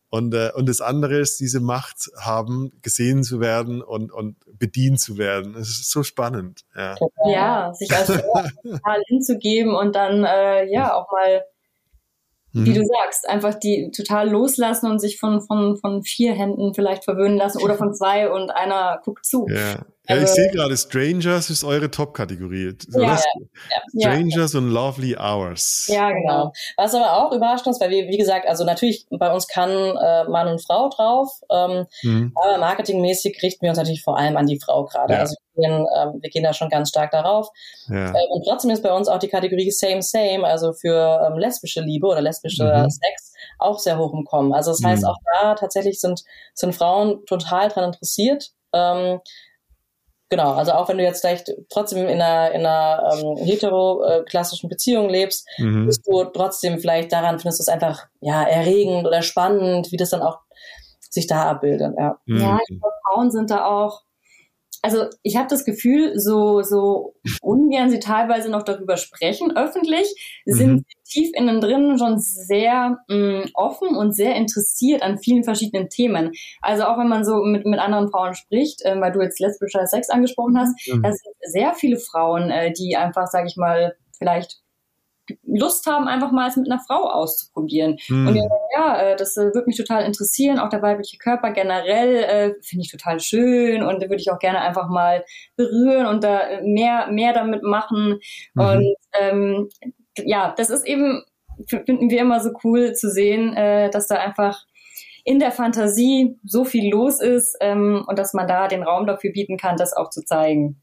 Und, 0.08 0.32
äh, 0.32 0.52
und 0.54 0.68
das 0.68 0.80
andere 0.80 1.18
ist 1.18 1.38
diese 1.40 1.60
Macht 1.60 2.10
haben, 2.18 2.72
gesehen 2.80 3.22
zu 3.22 3.40
werden 3.40 3.82
und, 3.82 4.10
und 4.10 4.36
bedient 4.58 4.98
zu 4.98 5.18
werden. 5.18 5.54
Es 5.54 5.68
ist 5.68 5.90
so 5.90 6.02
spannend. 6.02 6.62
Ja, 6.74 6.96
ja 7.26 7.74
sich 7.74 7.94
als 7.94 8.06
total 8.62 9.02
hinzugeben 9.08 9.74
und 9.74 9.94
dann 9.94 10.24
äh, 10.24 10.64
ja 10.72 10.94
auch 10.94 11.12
mal 11.12 11.44
wie 12.64 12.72
du 12.72 12.80
mhm. 12.80 12.86
sagst, 12.86 13.28
einfach 13.28 13.54
die 13.54 13.90
total 13.90 14.30
loslassen 14.30 14.90
und 14.90 14.98
sich 14.98 15.18
von, 15.18 15.42
von, 15.42 15.76
von 15.76 16.02
vier 16.02 16.32
Händen 16.32 16.74
vielleicht 16.74 17.04
verwöhnen 17.04 17.36
lassen 17.36 17.62
oder 17.62 17.74
von 17.74 17.94
zwei 17.94 18.30
und 18.30 18.50
einer 18.50 19.00
guckt 19.04 19.26
zu. 19.26 19.46
Ja, 19.48 19.84
ja, 20.08 20.22
ich 20.22 20.28
sehe 20.28 20.50
gerade, 20.50 20.76
Strangers 20.76 21.50
ist 21.50 21.64
eure 21.64 21.90
Top-Kategorie. 21.90 22.74
Ja, 22.90 23.18
ja, 23.92 24.12
Strangers 24.12 24.54
und 24.54 24.70
Lovely 24.70 25.16
Hours. 25.16 25.86
Ja, 25.88 26.10
genau. 26.10 26.52
Was 26.76 26.94
aber 26.94 27.16
auch 27.16 27.32
überrascht 27.32 27.66
uns, 27.66 27.80
weil 27.80 27.90
wir, 27.90 28.08
wie 28.08 28.16
gesagt, 28.16 28.46
also 28.46 28.64
natürlich 28.64 29.06
bei 29.10 29.32
uns 29.32 29.46
kann 29.48 29.70
äh, 29.70 30.24
Mann 30.24 30.48
und 30.48 30.64
Frau 30.64 30.88
drauf, 30.88 31.30
ähm, 31.50 31.86
mhm. 32.02 32.32
aber 32.34 32.58
marketingmäßig 32.58 33.42
richten 33.42 33.62
wir 33.62 33.70
uns 33.70 33.78
natürlich 33.78 34.02
vor 34.02 34.18
allem 34.18 34.36
an 34.36 34.46
die 34.46 34.60
Frau 34.60 34.84
gerade. 34.84 35.18
Also 35.18 35.36
wir 35.54 35.68
gehen, 35.68 35.86
ähm, 35.96 36.18
wir 36.20 36.30
gehen 36.30 36.42
da 36.42 36.52
schon 36.52 36.68
ganz 36.68 36.90
stark 36.90 37.10
darauf. 37.10 37.48
Ja. 37.88 38.10
Äh, 38.10 38.26
und 38.30 38.44
trotzdem 38.44 38.70
ist 38.70 38.82
bei 38.82 38.92
uns 38.92 39.08
auch 39.08 39.18
die 39.18 39.28
Kategorie 39.28 39.70
Same 39.70 40.02
Same, 40.02 40.44
also 40.44 40.72
für 40.72 41.26
ähm, 41.26 41.38
lesbische 41.38 41.80
Liebe 41.80 42.06
oder 42.06 42.20
lesbische 42.20 42.64
mhm. 42.64 42.90
Sex, 42.90 43.32
auch 43.58 43.78
sehr 43.78 43.98
hoch 43.98 44.12
im 44.12 44.24
Kommen. 44.24 44.52
Also 44.52 44.70
das 44.70 44.82
heißt, 44.82 45.02
mhm. 45.02 45.08
auch 45.08 45.16
da 45.32 45.54
tatsächlich 45.54 46.00
sind, 46.00 46.24
sind 46.54 46.74
Frauen 46.74 47.24
total 47.26 47.68
dran 47.68 47.84
interessiert. 47.84 48.50
Ähm, 48.72 49.20
Genau, 50.28 50.54
also 50.54 50.72
auch 50.72 50.88
wenn 50.88 50.98
du 50.98 51.04
jetzt 51.04 51.20
vielleicht 51.20 51.52
trotzdem 51.70 52.08
in 52.08 52.20
einer, 52.20 52.50
in 52.52 52.66
einer 52.66 53.12
ähm, 53.12 53.36
hetero-klassischen 53.36 54.68
Beziehung 54.68 55.08
lebst, 55.08 55.46
mhm. 55.58 55.86
bist 55.86 56.06
du 56.06 56.24
trotzdem 56.24 56.80
vielleicht 56.80 57.12
daran, 57.12 57.38
findest 57.38 57.60
du 57.60 57.62
es 57.62 57.68
einfach 57.68 58.06
ja 58.20 58.42
erregend 58.42 59.06
oder 59.06 59.22
spannend, 59.22 59.92
wie 59.92 59.96
das 59.96 60.10
dann 60.10 60.22
auch 60.22 60.40
sich 60.98 61.28
da 61.28 61.48
abbildet. 61.50 61.94
Ja, 61.96 62.18
mhm. 62.26 62.40
ja 62.40 62.58
ich 62.68 62.80
glaube, 62.80 62.94
Frauen 63.04 63.30
sind 63.30 63.50
da 63.50 63.66
auch 63.66 64.02
also 64.82 65.06
ich 65.22 65.36
habe 65.36 65.48
das 65.48 65.64
Gefühl, 65.64 66.16
so, 66.16 66.62
so 66.62 67.16
ungern 67.42 67.90
sie 67.90 67.98
teilweise 67.98 68.48
noch 68.50 68.62
darüber 68.62 68.96
sprechen, 68.96 69.56
öffentlich, 69.56 70.06
sind 70.44 70.72
mhm. 70.72 70.84
Tief 71.06 71.30
innen 71.34 71.60
drin 71.60 71.98
schon 71.98 72.18
sehr 72.18 72.98
mh, 73.08 73.16
mm, 73.16 73.44
offen 73.54 73.96
und 73.96 74.12
sehr 74.14 74.34
interessiert 74.34 75.02
an 75.02 75.18
vielen 75.18 75.44
verschiedenen 75.44 75.88
Themen. 75.88 76.32
Also 76.60 76.84
auch 76.84 76.98
wenn 76.98 77.08
man 77.08 77.24
so 77.24 77.42
mit, 77.42 77.66
mit 77.66 77.80
anderen 77.80 78.10
Frauen 78.10 78.34
spricht, 78.34 78.82
äh, 78.84 79.00
weil 79.00 79.12
du 79.12 79.20
jetzt 79.20 79.40
lesbischer 79.40 79.86
Sex 79.86 80.10
angesprochen 80.10 80.58
hast, 80.58 80.74
mhm. 80.88 81.02
da 81.02 81.12
sind 81.12 81.34
sehr 81.40 81.74
viele 81.74 81.98
Frauen, 81.98 82.50
äh, 82.50 82.72
die 82.72 82.96
einfach, 82.96 83.26
sage 83.26 83.46
ich 83.46 83.56
mal, 83.56 83.94
vielleicht 84.18 84.60
Lust 85.42 85.86
haben, 85.86 86.06
einfach 86.06 86.30
mal 86.30 86.48
es 86.48 86.56
mit 86.56 86.70
einer 86.70 86.80
Frau 86.80 87.10
auszuprobieren. 87.10 87.98
Mhm. 88.08 88.28
Und 88.28 88.36
ja, 88.74 89.00
äh, 89.00 89.16
das 89.16 89.36
äh, 89.36 89.46
würde 89.46 89.64
mich 89.66 89.76
total 89.76 90.04
interessieren. 90.04 90.58
Auch 90.58 90.68
der 90.68 90.82
weibliche 90.82 91.18
Körper 91.18 91.50
generell 91.50 92.16
äh, 92.16 92.54
finde 92.62 92.84
ich 92.84 92.90
total 92.90 93.20
schön 93.20 93.82
und 93.82 94.00
würde 94.00 94.16
ich 94.16 94.30
auch 94.30 94.38
gerne 94.38 94.60
einfach 94.60 94.88
mal 94.88 95.24
berühren 95.56 96.06
und 96.06 96.22
da 96.22 96.60
mehr, 96.62 97.08
mehr 97.10 97.32
damit 97.32 97.62
machen. 97.62 98.20
Mhm. 98.54 98.62
Und 98.62 98.96
ähm, 99.20 99.68
ja, 100.24 100.54
das 100.56 100.70
ist 100.70 100.86
eben, 100.86 101.24
finden 101.66 102.10
wir 102.10 102.20
immer 102.20 102.40
so 102.40 102.50
cool 102.64 102.92
zu 102.94 103.10
sehen, 103.10 103.54
äh, 103.54 103.90
dass 103.90 104.06
da 104.06 104.16
einfach 104.16 104.64
in 105.24 105.38
der 105.40 105.50
Fantasie 105.50 106.38
so 106.44 106.64
viel 106.64 106.90
los 106.90 107.20
ist 107.20 107.56
ähm, 107.60 108.04
und 108.06 108.18
dass 108.18 108.32
man 108.32 108.46
da 108.46 108.68
den 108.68 108.84
Raum 108.84 109.06
dafür 109.06 109.32
bieten 109.32 109.56
kann, 109.56 109.76
das 109.76 109.92
auch 109.92 110.10
zu 110.10 110.22
zeigen 110.22 110.82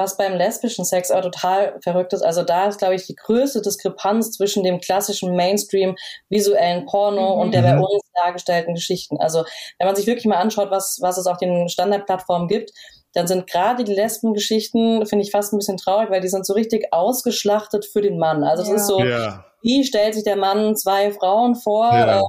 was 0.00 0.16
beim 0.16 0.34
lesbischen 0.34 0.84
Sex 0.84 1.10
auch 1.10 1.20
total 1.20 1.78
verrückt 1.82 2.14
ist. 2.14 2.22
Also 2.22 2.42
da 2.42 2.66
ist, 2.66 2.78
glaube 2.78 2.94
ich, 2.94 3.06
die 3.06 3.14
größte 3.14 3.60
Diskrepanz 3.60 4.32
zwischen 4.32 4.64
dem 4.64 4.80
klassischen 4.80 5.36
Mainstream 5.36 5.94
visuellen 6.30 6.86
Porno 6.86 7.34
mhm. 7.34 7.40
und 7.40 7.54
der 7.54 7.62
bei 7.62 7.74
mhm. 7.74 7.82
uns 7.82 8.02
dargestellten 8.14 8.74
Geschichten. 8.74 9.18
Also 9.18 9.44
wenn 9.78 9.86
man 9.86 9.94
sich 9.94 10.06
wirklich 10.06 10.24
mal 10.24 10.38
anschaut, 10.38 10.70
was, 10.70 10.98
was 11.02 11.18
es 11.18 11.26
auf 11.26 11.36
den 11.36 11.68
Standardplattformen 11.68 12.48
gibt, 12.48 12.70
dann 13.12 13.26
sind 13.26 13.48
gerade 13.48 13.84
die 13.84 13.94
Lesbengeschichten, 13.94 15.04
finde 15.06 15.24
ich 15.24 15.30
fast 15.30 15.52
ein 15.52 15.58
bisschen 15.58 15.76
traurig, 15.76 16.10
weil 16.10 16.20
die 16.20 16.28
sind 16.28 16.46
so 16.46 16.52
richtig 16.52 16.92
ausgeschlachtet 16.92 17.84
für 17.84 18.00
den 18.00 18.18
Mann. 18.18 18.44
Also 18.44 18.62
es 18.62 18.68
ja. 18.68 18.74
ist 18.76 18.86
so, 18.86 19.00
ja. 19.00 19.44
wie 19.62 19.84
stellt 19.84 20.14
sich 20.14 20.24
der 20.24 20.36
Mann 20.36 20.76
zwei 20.76 21.10
Frauen 21.12 21.56
vor, 21.56 21.90
ja. 21.92 22.20
äh, 22.20 22.22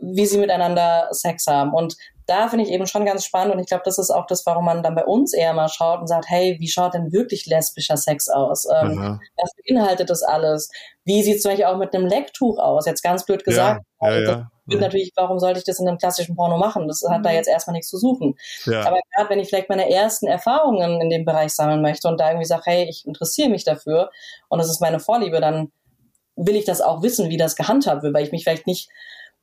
wie 0.00 0.26
sie 0.26 0.38
miteinander 0.38 1.08
Sex 1.10 1.46
haben. 1.46 1.74
Und 1.74 1.96
da 2.26 2.48
finde 2.48 2.66
ich 2.66 2.70
eben 2.70 2.86
schon 2.86 3.06
ganz 3.06 3.24
spannend 3.24 3.54
und 3.54 3.60
ich 3.60 3.66
glaube, 3.66 3.84
das 3.86 3.98
ist 3.98 4.10
auch 4.10 4.26
das, 4.26 4.44
warum 4.44 4.66
man 4.66 4.82
dann 4.82 4.94
bei 4.94 5.04
uns 5.04 5.32
eher 5.32 5.54
mal 5.54 5.68
schaut 5.68 6.00
und 6.00 6.08
sagt, 6.08 6.26
hey, 6.28 6.56
wie 6.60 6.68
schaut 6.68 6.92
denn 6.92 7.10
wirklich 7.10 7.46
lesbischer 7.46 7.96
Sex 7.96 8.28
aus? 8.28 8.66
Ähm, 8.66 9.18
was 9.36 9.50
beinhaltet 9.66 10.10
das 10.10 10.22
alles? 10.22 10.70
Wie 11.04 11.22
sieht 11.22 11.36
es 11.36 11.42
zum 11.42 11.52
Beispiel 11.52 11.64
auch 11.64 11.78
mit 11.78 11.94
einem 11.94 12.06
Lecktuch 12.06 12.58
aus? 12.58 12.84
Jetzt 12.84 13.02
ganz 13.02 13.24
blöd 13.24 13.44
gesagt. 13.44 13.82
Ja, 14.00 14.08
ja, 14.10 14.14
also, 14.14 14.44
ja. 14.68 14.74
Wird 14.74 14.82
natürlich, 14.82 15.12
warum 15.16 15.38
sollte 15.38 15.58
ich 15.58 15.64
das 15.64 15.80
in 15.80 15.88
einem 15.88 15.98
klassischen 15.98 16.36
Porno 16.36 16.58
machen? 16.58 16.88
Das 16.88 17.02
hat 17.08 17.24
da 17.24 17.30
mhm. 17.30 17.36
jetzt 17.36 17.48
erstmal 17.48 17.72
nichts 17.72 17.88
zu 17.88 17.96
suchen. 17.96 18.36
Ja. 18.66 18.86
Aber 18.86 18.98
gerade 19.14 19.30
wenn 19.30 19.40
ich 19.40 19.48
vielleicht 19.48 19.70
meine 19.70 19.90
ersten 19.90 20.26
Erfahrungen 20.26 21.00
in 21.00 21.10
dem 21.10 21.24
Bereich 21.24 21.52
sammeln 21.52 21.80
möchte 21.80 22.08
und 22.08 22.20
da 22.20 22.28
irgendwie 22.28 22.46
sage, 22.46 22.62
hey, 22.66 22.86
ich 22.88 23.06
interessiere 23.06 23.48
mich 23.48 23.64
dafür 23.64 24.10
und 24.48 24.58
das 24.58 24.68
ist 24.68 24.80
meine 24.80 25.00
Vorliebe, 25.00 25.40
dann 25.40 25.72
will 26.36 26.54
ich 26.54 26.66
das 26.66 26.80
auch 26.80 27.02
wissen, 27.02 27.30
wie 27.30 27.36
das 27.36 27.56
gehandhabt 27.56 28.02
wird, 28.02 28.14
weil 28.14 28.24
ich 28.24 28.32
mich 28.32 28.44
vielleicht 28.44 28.66
nicht 28.66 28.90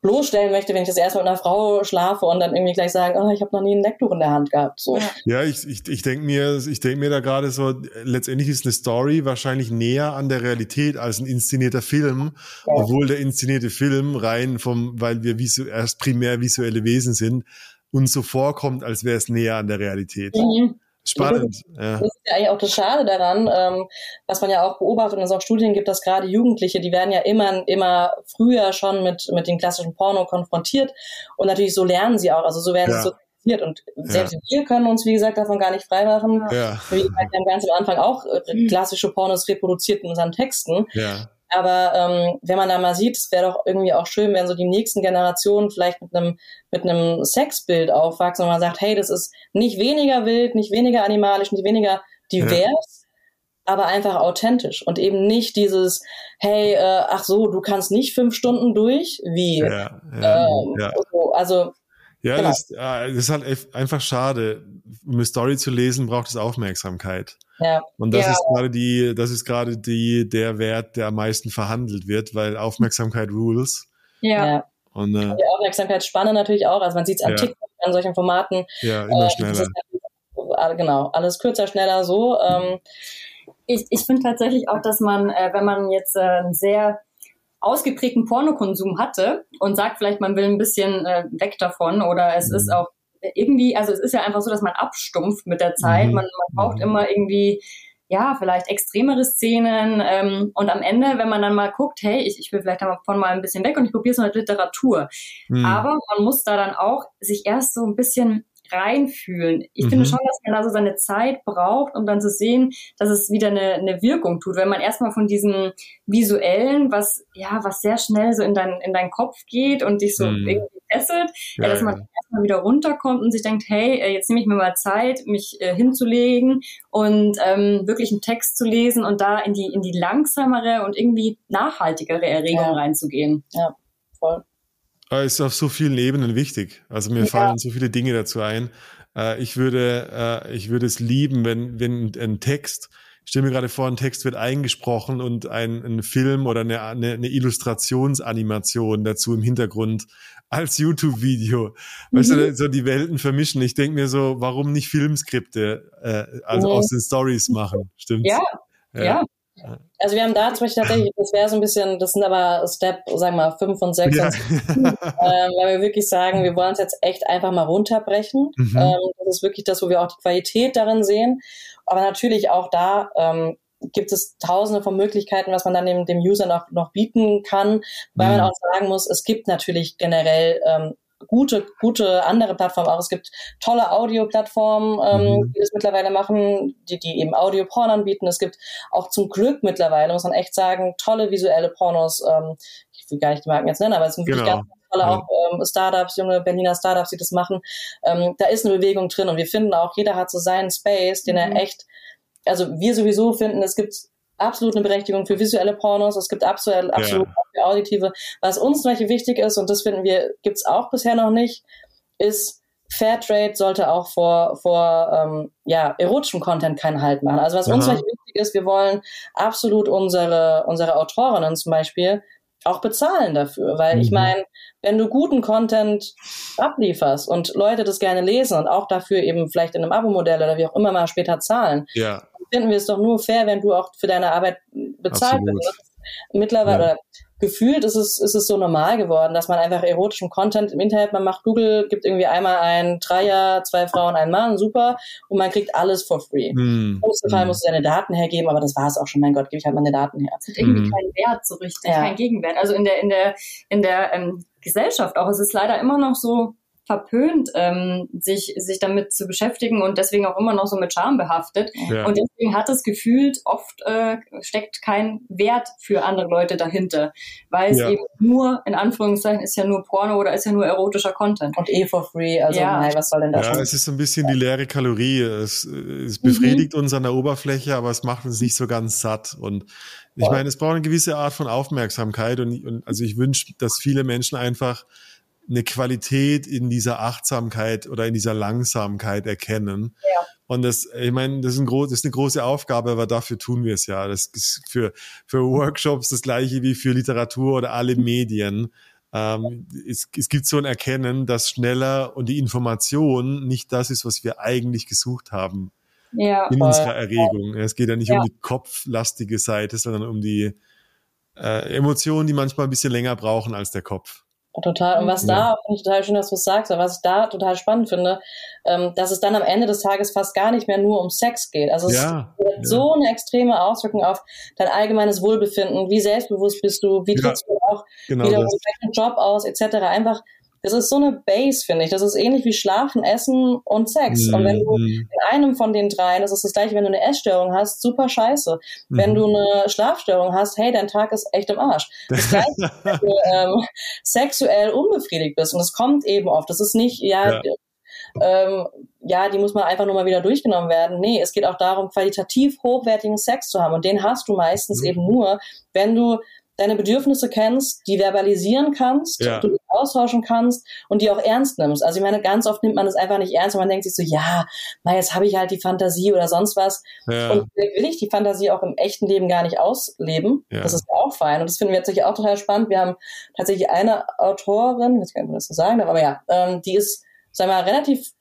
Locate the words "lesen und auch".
228.21-228.88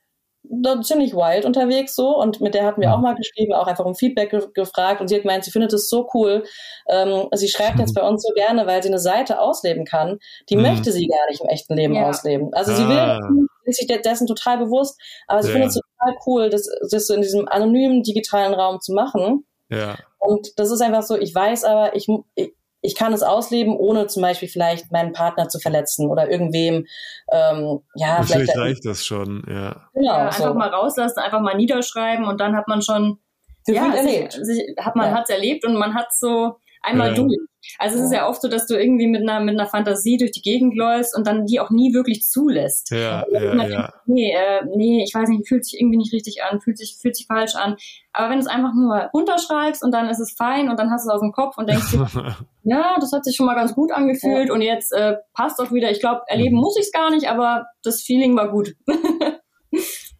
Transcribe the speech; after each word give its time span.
ziemlich 0.81 1.13
wild 1.13 1.45
unterwegs 1.45 1.95
so 1.95 2.17
und 2.17 2.41
mit 2.41 2.53
der 2.53 2.65
hatten 2.65 2.81
wir 2.81 2.93
auch 2.93 2.99
mal 2.99 3.15
geschrieben, 3.15 3.53
auch 3.53 3.67
einfach 3.67 3.85
um 3.85 3.95
Feedback 3.95 4.31
ge 4.31 4.47
gefragt 4.53 5.01
und 5.01 5.07
sie 5.07 5.15
hat 5.15 5.23
gemeint, 5.23 5.43
sie 5.43 5.51
findet 5.51 5.73
es 5.73 5.89
so 5.89 6.09
cool. 6.13 6.43
Ähm, 6.89 7.27
sie 7.33 7.47
schreibt 7.47 7.79
jetzt 7.79 7.93
bei 7.93 8.01
uns 8.01 8.23
so 8.23 8.33
gerne, 8.33 8.67
weil 8.67 8.81
sie 8.81 8.89
eine 8.89 8.99
Seite 8.99 9.39
ausleben 9.39 9.85
kann, 9.85 10.19
die 10.49 10.55
mhm. 10.55 10.63
möchte 10.63 10.91
sie 10.91 11.07
gar 11.07 11.29
nicht 11.29 11.41
im 11.41 11.47
echten 11.47 11.75
Leben 11.75 11.95
ja. 11.95 12.09
ausleben. 12.09 12.53
Also 12.53 12.71
ah. 12.71 12.75
sie 12.75 12.87
will 12.87 13.47
ist 13.65 13.77
sich 13.77 13.87
dessen 13.87 14.27
total 14.27 14.59
bewusst, 14.59 14.99
aber 15.27 15.41
sie 15.41 15.49
ja. 15.49 15.53
findet 15.53 15.71
es 15.71 15.81
total 15.81 16.15
cool, 16.25 16.49
das, 16.49 16.69
das 16.91 17.07
so 17.07 17.13
in 17.13 17.21
diesem 17.21 17.47
anonymen 17.47 18.03
digitalen 18.03 18.53
Raum 18.53 18.79
zu 18.79 18.93
machen. 18.93 19.45
Ja. 19.69 19.97
Und 20.19 20.49
das 20.57 20.71
ist 20.71 20.81
einfach 20.81 21.03
so, 21.03 21.17
ich 21.17 21.33
weiß 21.33 21.63
aber, 21.63 21.95
ich, 21.95 22.07
ich 22.35 22.53
ich 22.85 22.95
kann 22.95 23.13
es 23.13 23.23
ausleben, 23.23 23.75
ohne 23.75 24.07
zum 24.07 24.21
Beispiel 24.21 24.47
vielleicht 24.47 24.91
meinen 24.91 25.11
Partner 25.11 25.47
zu 25.47 25.59
verletzen 25.59 26.09
oder 26.09 26.29
irgendwem, 26.29 26.85
ähm, 27.31 27.79
ja, 27.95 28.21
vielleicht. 28.23 28.51
Vielleicht 28.51 28.57
reicht 28.57 28.85
das 28.85 29.05
schon, 29.05 29.43
ja. 29.47 29.87
Genau. 29.93 30.05
Ja, 30.05 30.25
einfach 30.27 30.47
so. 30.47 30.53
mal 30.53 30.69
rauslassen, 30.69 31.19
einfach 31.19 31.41
mal 31.41 31.55
niederschreiben 31.55 32.25
und 32.25 32.39
dann 32.39 32.55
hat 32.55 32.67
man 32.67 32.81
schon, 32.81 33.19
ja, 33.67 33.91
sich, 34.03 34.31
sich, 34.31 34.75
hat 34.79 34.95
man 34.95 35.11
ja. 35.11 35.17
hat's 35.17 35.29
erlebt 35.29 35.65
und 35.65 35.75
man 35.75 35.95
hat 35.95 36.07
so 36.13 36.57
einmal 36.81 37.09
ja. 37.09 37.15
durch. 37.15 37.35
Also 37.77 37.97
es 37.97 38.05
ist 38.05 38.13
ja 38.13 38.27
oft 38.27 38.41
so, 38.41 38.47
dass 38.47 38.67
du 38.67 38.75
irgendwie 38.75 39.07
mit 39.07 39.21
einer, 39.21 39.39
mit 39.39 39.59
einer 39.59 39.67
Fantasie 39.67 40.17
durch 40.17 40.31
die 40.31 40.41
Gegend 40.41 40.75
läufst 40.75 41.15
und 41.15 41.27
dann 41.27 41.45
die 41.45 41.59
auch 41.59 41.69
nie 41.69 41.93
wirklich 41.93 42.23
zulässt. 42.23 42.91
Ja, 42.91 43.25
ja, 43.31 43.67
ja. 43.67 43.93
Nee, 44.05 44.33
äh, 44.33 44.65
nee, 44.75 45.03
ich 45.03 45.13
weiß 45.13 45.29
nicht, 45.29 45.47
fühlt 45.47 45.65
sich 45.65 45.79
irgendwie 45.79 45.97
nicht 45.97 46.13
richtig 46.13 46.43
an, 46.43 46.61
fühlt 46.61 46.77
sich, 46.77 46.97
fühlt 47.01 47.15
sich 47.15 47.27
falsch 47.27 47.55
an. 47.55 47.75
Aber 48.13 48.29
wenn 48.29 48.39
du 48.39 48.45
es 48.45 48.47
einfach 48.47 48.73
nur 48.73 49.09
runterschreibst 49.13 49.83
und 49.83 49.91
dann 49.91 50.09
ist 50.09 50.19
es 50.19 50.35
fein 50.37 50.69
und 50.69 50.79
dann 50.79 50.91
hast 50.91 51.05
du 51.05 51.09
es 51.09 51.15
aus 51.15 51.21
dem 51.21 51.31
Kopf 51.31 51.57
und 51.57 51.69
denkst 51.69 51.91
dir, 51.91 52.07
ja, 52.63 52.95
das 52.99 53.11
hat 53.11 53.25
sich 53.25 53.35
schon 53.35 53.45
mal 53.45 53.55
ganz 53.55 53.73
gut 53.73 53.91
angefühlt 53.91 54.47
ja. 54.47 54.53
und 54.53 54.61
jetzt 54.61 54.91
äh, 54.93 55.15
passt 55.33 55.59
auch 55.59 55.71
wieder. 55.71 55.91
Ich 55.91 55.99
glaube, 55.99 56.21
erleben 56.27 56.55
mhm. 56.55 56.61
muss 56.61 56.77
ich 56.77 56.85
es 56.85 56.91
gar 56.91 57.09
nicht, 57.09 57.29
aber 57.29 57.65
das 57.83 58.01
Feeling 58.01 58.35
war 58.35 58.49
gut. 58.49 58.75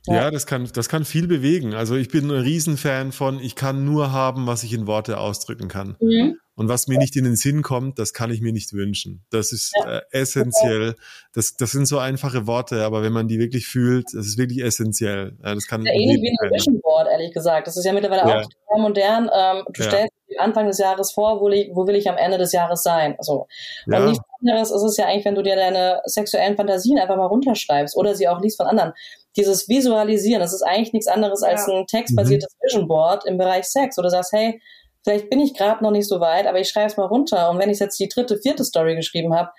Ja, 0.07 0.29
das 0.29 0.45
kann, 0.45 0.69
das 0.71 0.87
kann 0.87 1.03
viel 1.03 1.27
bewegen. 1.27 1.73
Also 1.73 1.95
ich 1.95 2.09
bin 2.09 2.25
ein 2.25 2.39
Riesenfan 2.39 3.11
von, 3.11 3.39
ich 3.39 3.55
kann 3.55 3.85
nur 3.85 4.11
haben, 4.11 4.45
was 4.45 4.63
ich 4.63 4.73
in 4.73 4.87
Worte 4.87 5.17
ausdrücken 5.17 5.67
kann. 5.67 5.95
Mhm. 5.99 6.37
Und 6.55 6.69
was 6.69 6.87
mir 6.87 6.97
nicht 6.97 7.15
in 7.15 7.25
den 7.25 7.35
Sinn 7.35 7.61
kommt, 7.61 7.99
das 7.99 8.13
kann 8.13 8.31
ich 8.31 8.41
mir 8.41 8.53
nicht 8.53 8.71
wünschen. 8.73 9.25
Das 9.29 9.51
ist 9.51 9.73
ja. 9.77 9.97
äh, 9.97 10.01
essentiell. 10.11 10.95
Das, 11.33 11.55
das 11.57 11.71
sind 11.71 11.85
so 11.85 11.99
einfache 11.99 12.47
Worte, 12.47 12.85
aber 12.85 13.03
wenn 13.03 13.11
man 13.11 13.27
die 13.27 13.39
wirklich 13.39 13.67
fühlt, 13.67 14.05
das 14.13 14.25
ist 14.25 14.37
wirklich 14.37 14.63
essentiell. 14.63 15.37
Ja, 15.43 15.53
das 15.53 15.67
kann 15.67 15.85
ja, 15.85 15.91
ähnlich 15.91 16.21
wie 16.21 16.29
ein 16.29 16.51
Vision 16.51 16.79
Board, 16.81 17.07
ehrlich 17.11 17.33
gesagt. 17.33 17.67
Das 17.67 17.75
ist 17.75 17.83
ja 17.83 17.91
mittlerweile 17.91 18.21
ja. 18.21 18.39
auch 18.39 18.43
total 18.43 18.81
modern. 18.81 19.29
Ähm, 19.33 19.65
du 19.73 19.83
stellst 19.83 20.13
Anfang 20.37 20.67
des 20.67 20.77
Jahres 20.77 21.11
vor, 21.11 21.39
wo, 21.41 21.49
ich, 21.49 21.69
wo 21.73 21.87
will 21.87 21.95
ich 21.95 22.09
am 22.09 22.17
Ende 22.17 22.37
des 22.37 22.51
Jahres 22.51 22.83
sein? 22.83 23.15
Also, 23.17 23.47
ja. 23.87 23.99
Und 23.99 24.09
nichts 24.09 24.23
anderes 24.41 24.71
ist 24.71 24.83
es 24.83 24.97
ja 24.97 25.05
eigentlich, 25.05 25.25
wenn 25.25 25.35
du 25.35 25.43
dir 25.43 25.55
deine 25.55 26.01
sexuellen 26.05 26.55
Fantasien 26.55 26.99
einfach 26.99 27.17
mal 27.17 27.25
runterschreibst 27.25 27.95
oder 27.95 28.15
sie 28.15 28.27
auch 28.27 28.41
liest 28.41 28.57
von 28.57 28.67
anderen. 28.67 28.93
Dieses 29.35 29.67
Visualisieren, 29.67 30.41
das 30.41 30.53
ist 30.53 30.63
eigentlich 30.63 30.93
nichts 30.93 31.07
anderes 31.07 31.43
als 31.43 31.67
ein 31.67 31.85
textbasiertes 31.87 32.49
mhm. 32.53 32.65
Vision 32.65 32.87
Board 32.87 33.25
im 33.25 33.37
Bereich 33.37 33.65
Sex, 33.65 33.97
wo 33.97 34.01
du 34.01 34.09
sagst, 34.09 34.31
hey, 34.31 34.61
vielleicht 35.05 35.29
bin 35.29 35.39
ich 35.39 35.53
gerade 35.53 35.83
noch 35.83 35.91
nicht 35.91 36.09
so 36.09 36.19
weit, 36.19 36.47
aber 36.47 36.59
ich 36.59 36.67
schreibe 36.67 36.87
es 36.87 36.97
mal 36.97 37.05
runter. 37.05 37.49
Und 37.51 37.59
wenn 37.59 37.69
ich 37.69 37.79
jetzt 37.79 37.99
die 37.99 38.09
dritte, 38.09 38.37
vierte 38.37 38.65
Story 38.65 38.95
geschrieben 38.95 39.33
habe, 39.33 39.51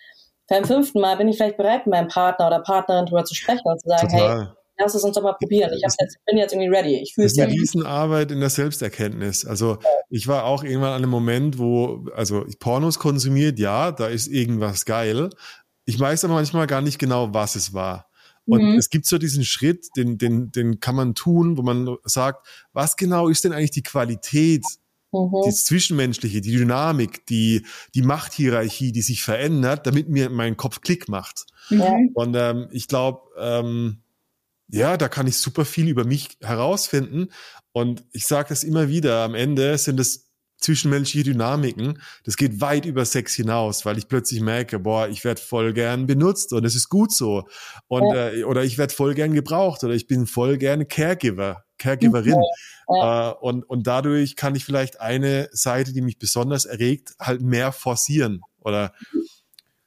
beim 0.48 0.64
fünften 0.64 1.00
Mal 1.00 1.16
bin 1.16 1.28
ich 1.28 1.36
vielleicht 1.36 1.56
bereit, 1.56 1.86
mit 1.86 1.94
meinem 1.94 2.08
Partner 2.08 2.48
oder 2.48 2.60
Partnerin 2.60 3.06
drüber 3.06 3.24
zu 3.24 3.34
sprechen 3.34 3.62
und 3.64 3.80
zu 3.80 3.88
sagen, 3.88 4.08
Total. 4.08 4.38
hey, 4.38 4.46
lass 4.78 4.94
es 4.94 5.04
uns 5.04 5.14
doch 5.14 5.22
mal 5.22 5.34
probieren. 5.34 5.72
Ich 5.72 5.82
jetzt, 5.82 6.18
bin 6.26 6.36
jetzt 6.36 6.52
irgendwie 6.52 6.68
ready. 6.68 7.00
Ich 7.00 7.14
fühle 7.14 7.26
es. 7.26 7.34
Das 7.34 7.44
ist 7.44 7.50
eine 7.50 7.60
Riesenarbeit 7.60 8.30
in 8.32 8.40
der 8.40 8.50
Selbsterkenntnis. 8.50 9.44
Also 9.44 9.78
ich 10.10 10.26
war 10.26 10.44
auch 10.44 10.64
irgendwann 10.64 10.90
an 10.90 11.02
einem 11.02 11.10
Moment, 11.10 11.58
wo, 11.58 12.06
also 12.14 12.44
Pornos 12.58 12.98
konsumiert, 12.98 13.58
ja, 13.58 13.92
da 13.92 14.08
ist 14.08 14.26
irgendwas 14.26 14.84
geil. 14.84 15.30
Ich 15.84 15.98
weiß 15.98 16.24
aber 16.24 16.34
manchmal 16.34 16.66
gar 16.66 16.80
nicht 16.80 16.98
genau, 16.98 17.32
was 17.32 17.54
es 17.54 17.72
war. 17.72 18.08
Und 18.46 18.62
mhm. 18.62 18.78
es 18.78 18.90
gibt 18.90 19.06
so 19.06 19.18
diesen 19.18 19.44
Schritt, 19.44 19.88
den, 19.96 20.18
den, 20.18 20.52
den 20.52 20.78
kann 20.78 20.94
man 20.94 21.14
tun, 21.14 21.56
wo 21.56 21.62
man 21.62 21.96
sagt, 22.04 22.46
was 22.72 22.96
genau 22.96 23.28
ist 23.28 23.44
denn 23.44 23.52
eigentlich 23.52 23.72
die 23.72 23.82
Qualität 23.82 24.64
Mhm. 25.12 25.42
Das 25.44 25.64
Zwischenmenschliche, 25.64 26.40
die 26.40 26.52
Dynamik, 26.52 27.26
die, 27.26 27.64
die 27.94 28.02
Machthierarchie, 28.02 28.92
die 28.92 29.02
sich 29.02 29.22
verändert, 29.22 29.86
damit 29.86 30.08
mir 30.08 30.30
mein 30.30 30.56
Kopf 30.56 30.80
Klick 30.80 31.08
macht. 31.08 31.46
Mhm. 31.70 32.10
Und 32.14 32.34
ähm, 32.36 32.68
ich 32.70 32.88
glaube, 32.88 33.22
ähm, 33.38 34.02
ja, 34.68 34.96
da 34.96 35.08
kann 35.08 35.26
ich 35.26 35.38
super 35.38 35.64
viel 35.64 35.88
über 35.88 36.04
mich 36.04 36.36
herausfinden. 36.40 37.28
Und 37.72 38.04
ich 38.12 38.26
sage 38.26 38.48
das 38.48 38.64
immer 38.64 38.88
wieder, 38.88 39.22
am 39.22 39.34
Ende 39.34 39.78
sind 39.78 40.00
es 40.00 40.26
zwischenmenschliche 40.58 41.30
Dynamiken, 41.32 42.00
das 42.24 42.36
geht 42.36 42.60
weit 42.60 42.86
über 42.86 43.04
Sex 43.04 43.34
hinaus, 43.34 43.84
weil 43.84 43.98
ich 43.98 44.08
plötzlich 44.08 44.40
merke, 44.40 44.78
boah, 44.78 45.08
ich 45.08 45.22
werde 45.22 45.40
voll 45.40 45.72
gern 45.72 46.06
benutzt 46.06 46.52
und 46.52 46.64
es 46.64 46.74
ist 46.74 46.88
gut 46.88 47.12
so. 47.12 47.44
Und 47.88 48.14
ja. 48.14 48.30
äh, 48.30 48.44
oder 48.44 48.64
ich 48.64 48.78
werde 48.78 48.94
voll 48.94 49.14
gern 49.14 49.34
gebraucht 49.34 49.84
oder 49.84 49.94
ich 49.94 50.06
bin 50.06 50.26
voll 50.26 50.56
gern 50.56 50.88
Caregiver, 50.88 51.65
Caregiverin. 51.78 52.42
Ja. 52.88 53.30
Äh, 53.30 53.34
und, 53.40 53.62
und 53.64 53.86
dadurch 53.86 54.36
kann 54.36 54.54
ich 54.54 54.64
vielleicht 54.64 55.00
eine 55.00 55.48
Seite, 55.52 55.92
die 55.92 56.02
mich 56.02 56.18
besonders 56.18 56.64
erregt, 56.64 57.14
halt 57.20 57.40
mehr 57.40 57.72
forcieren. 57.72 58.40
Oder 58.60 58.92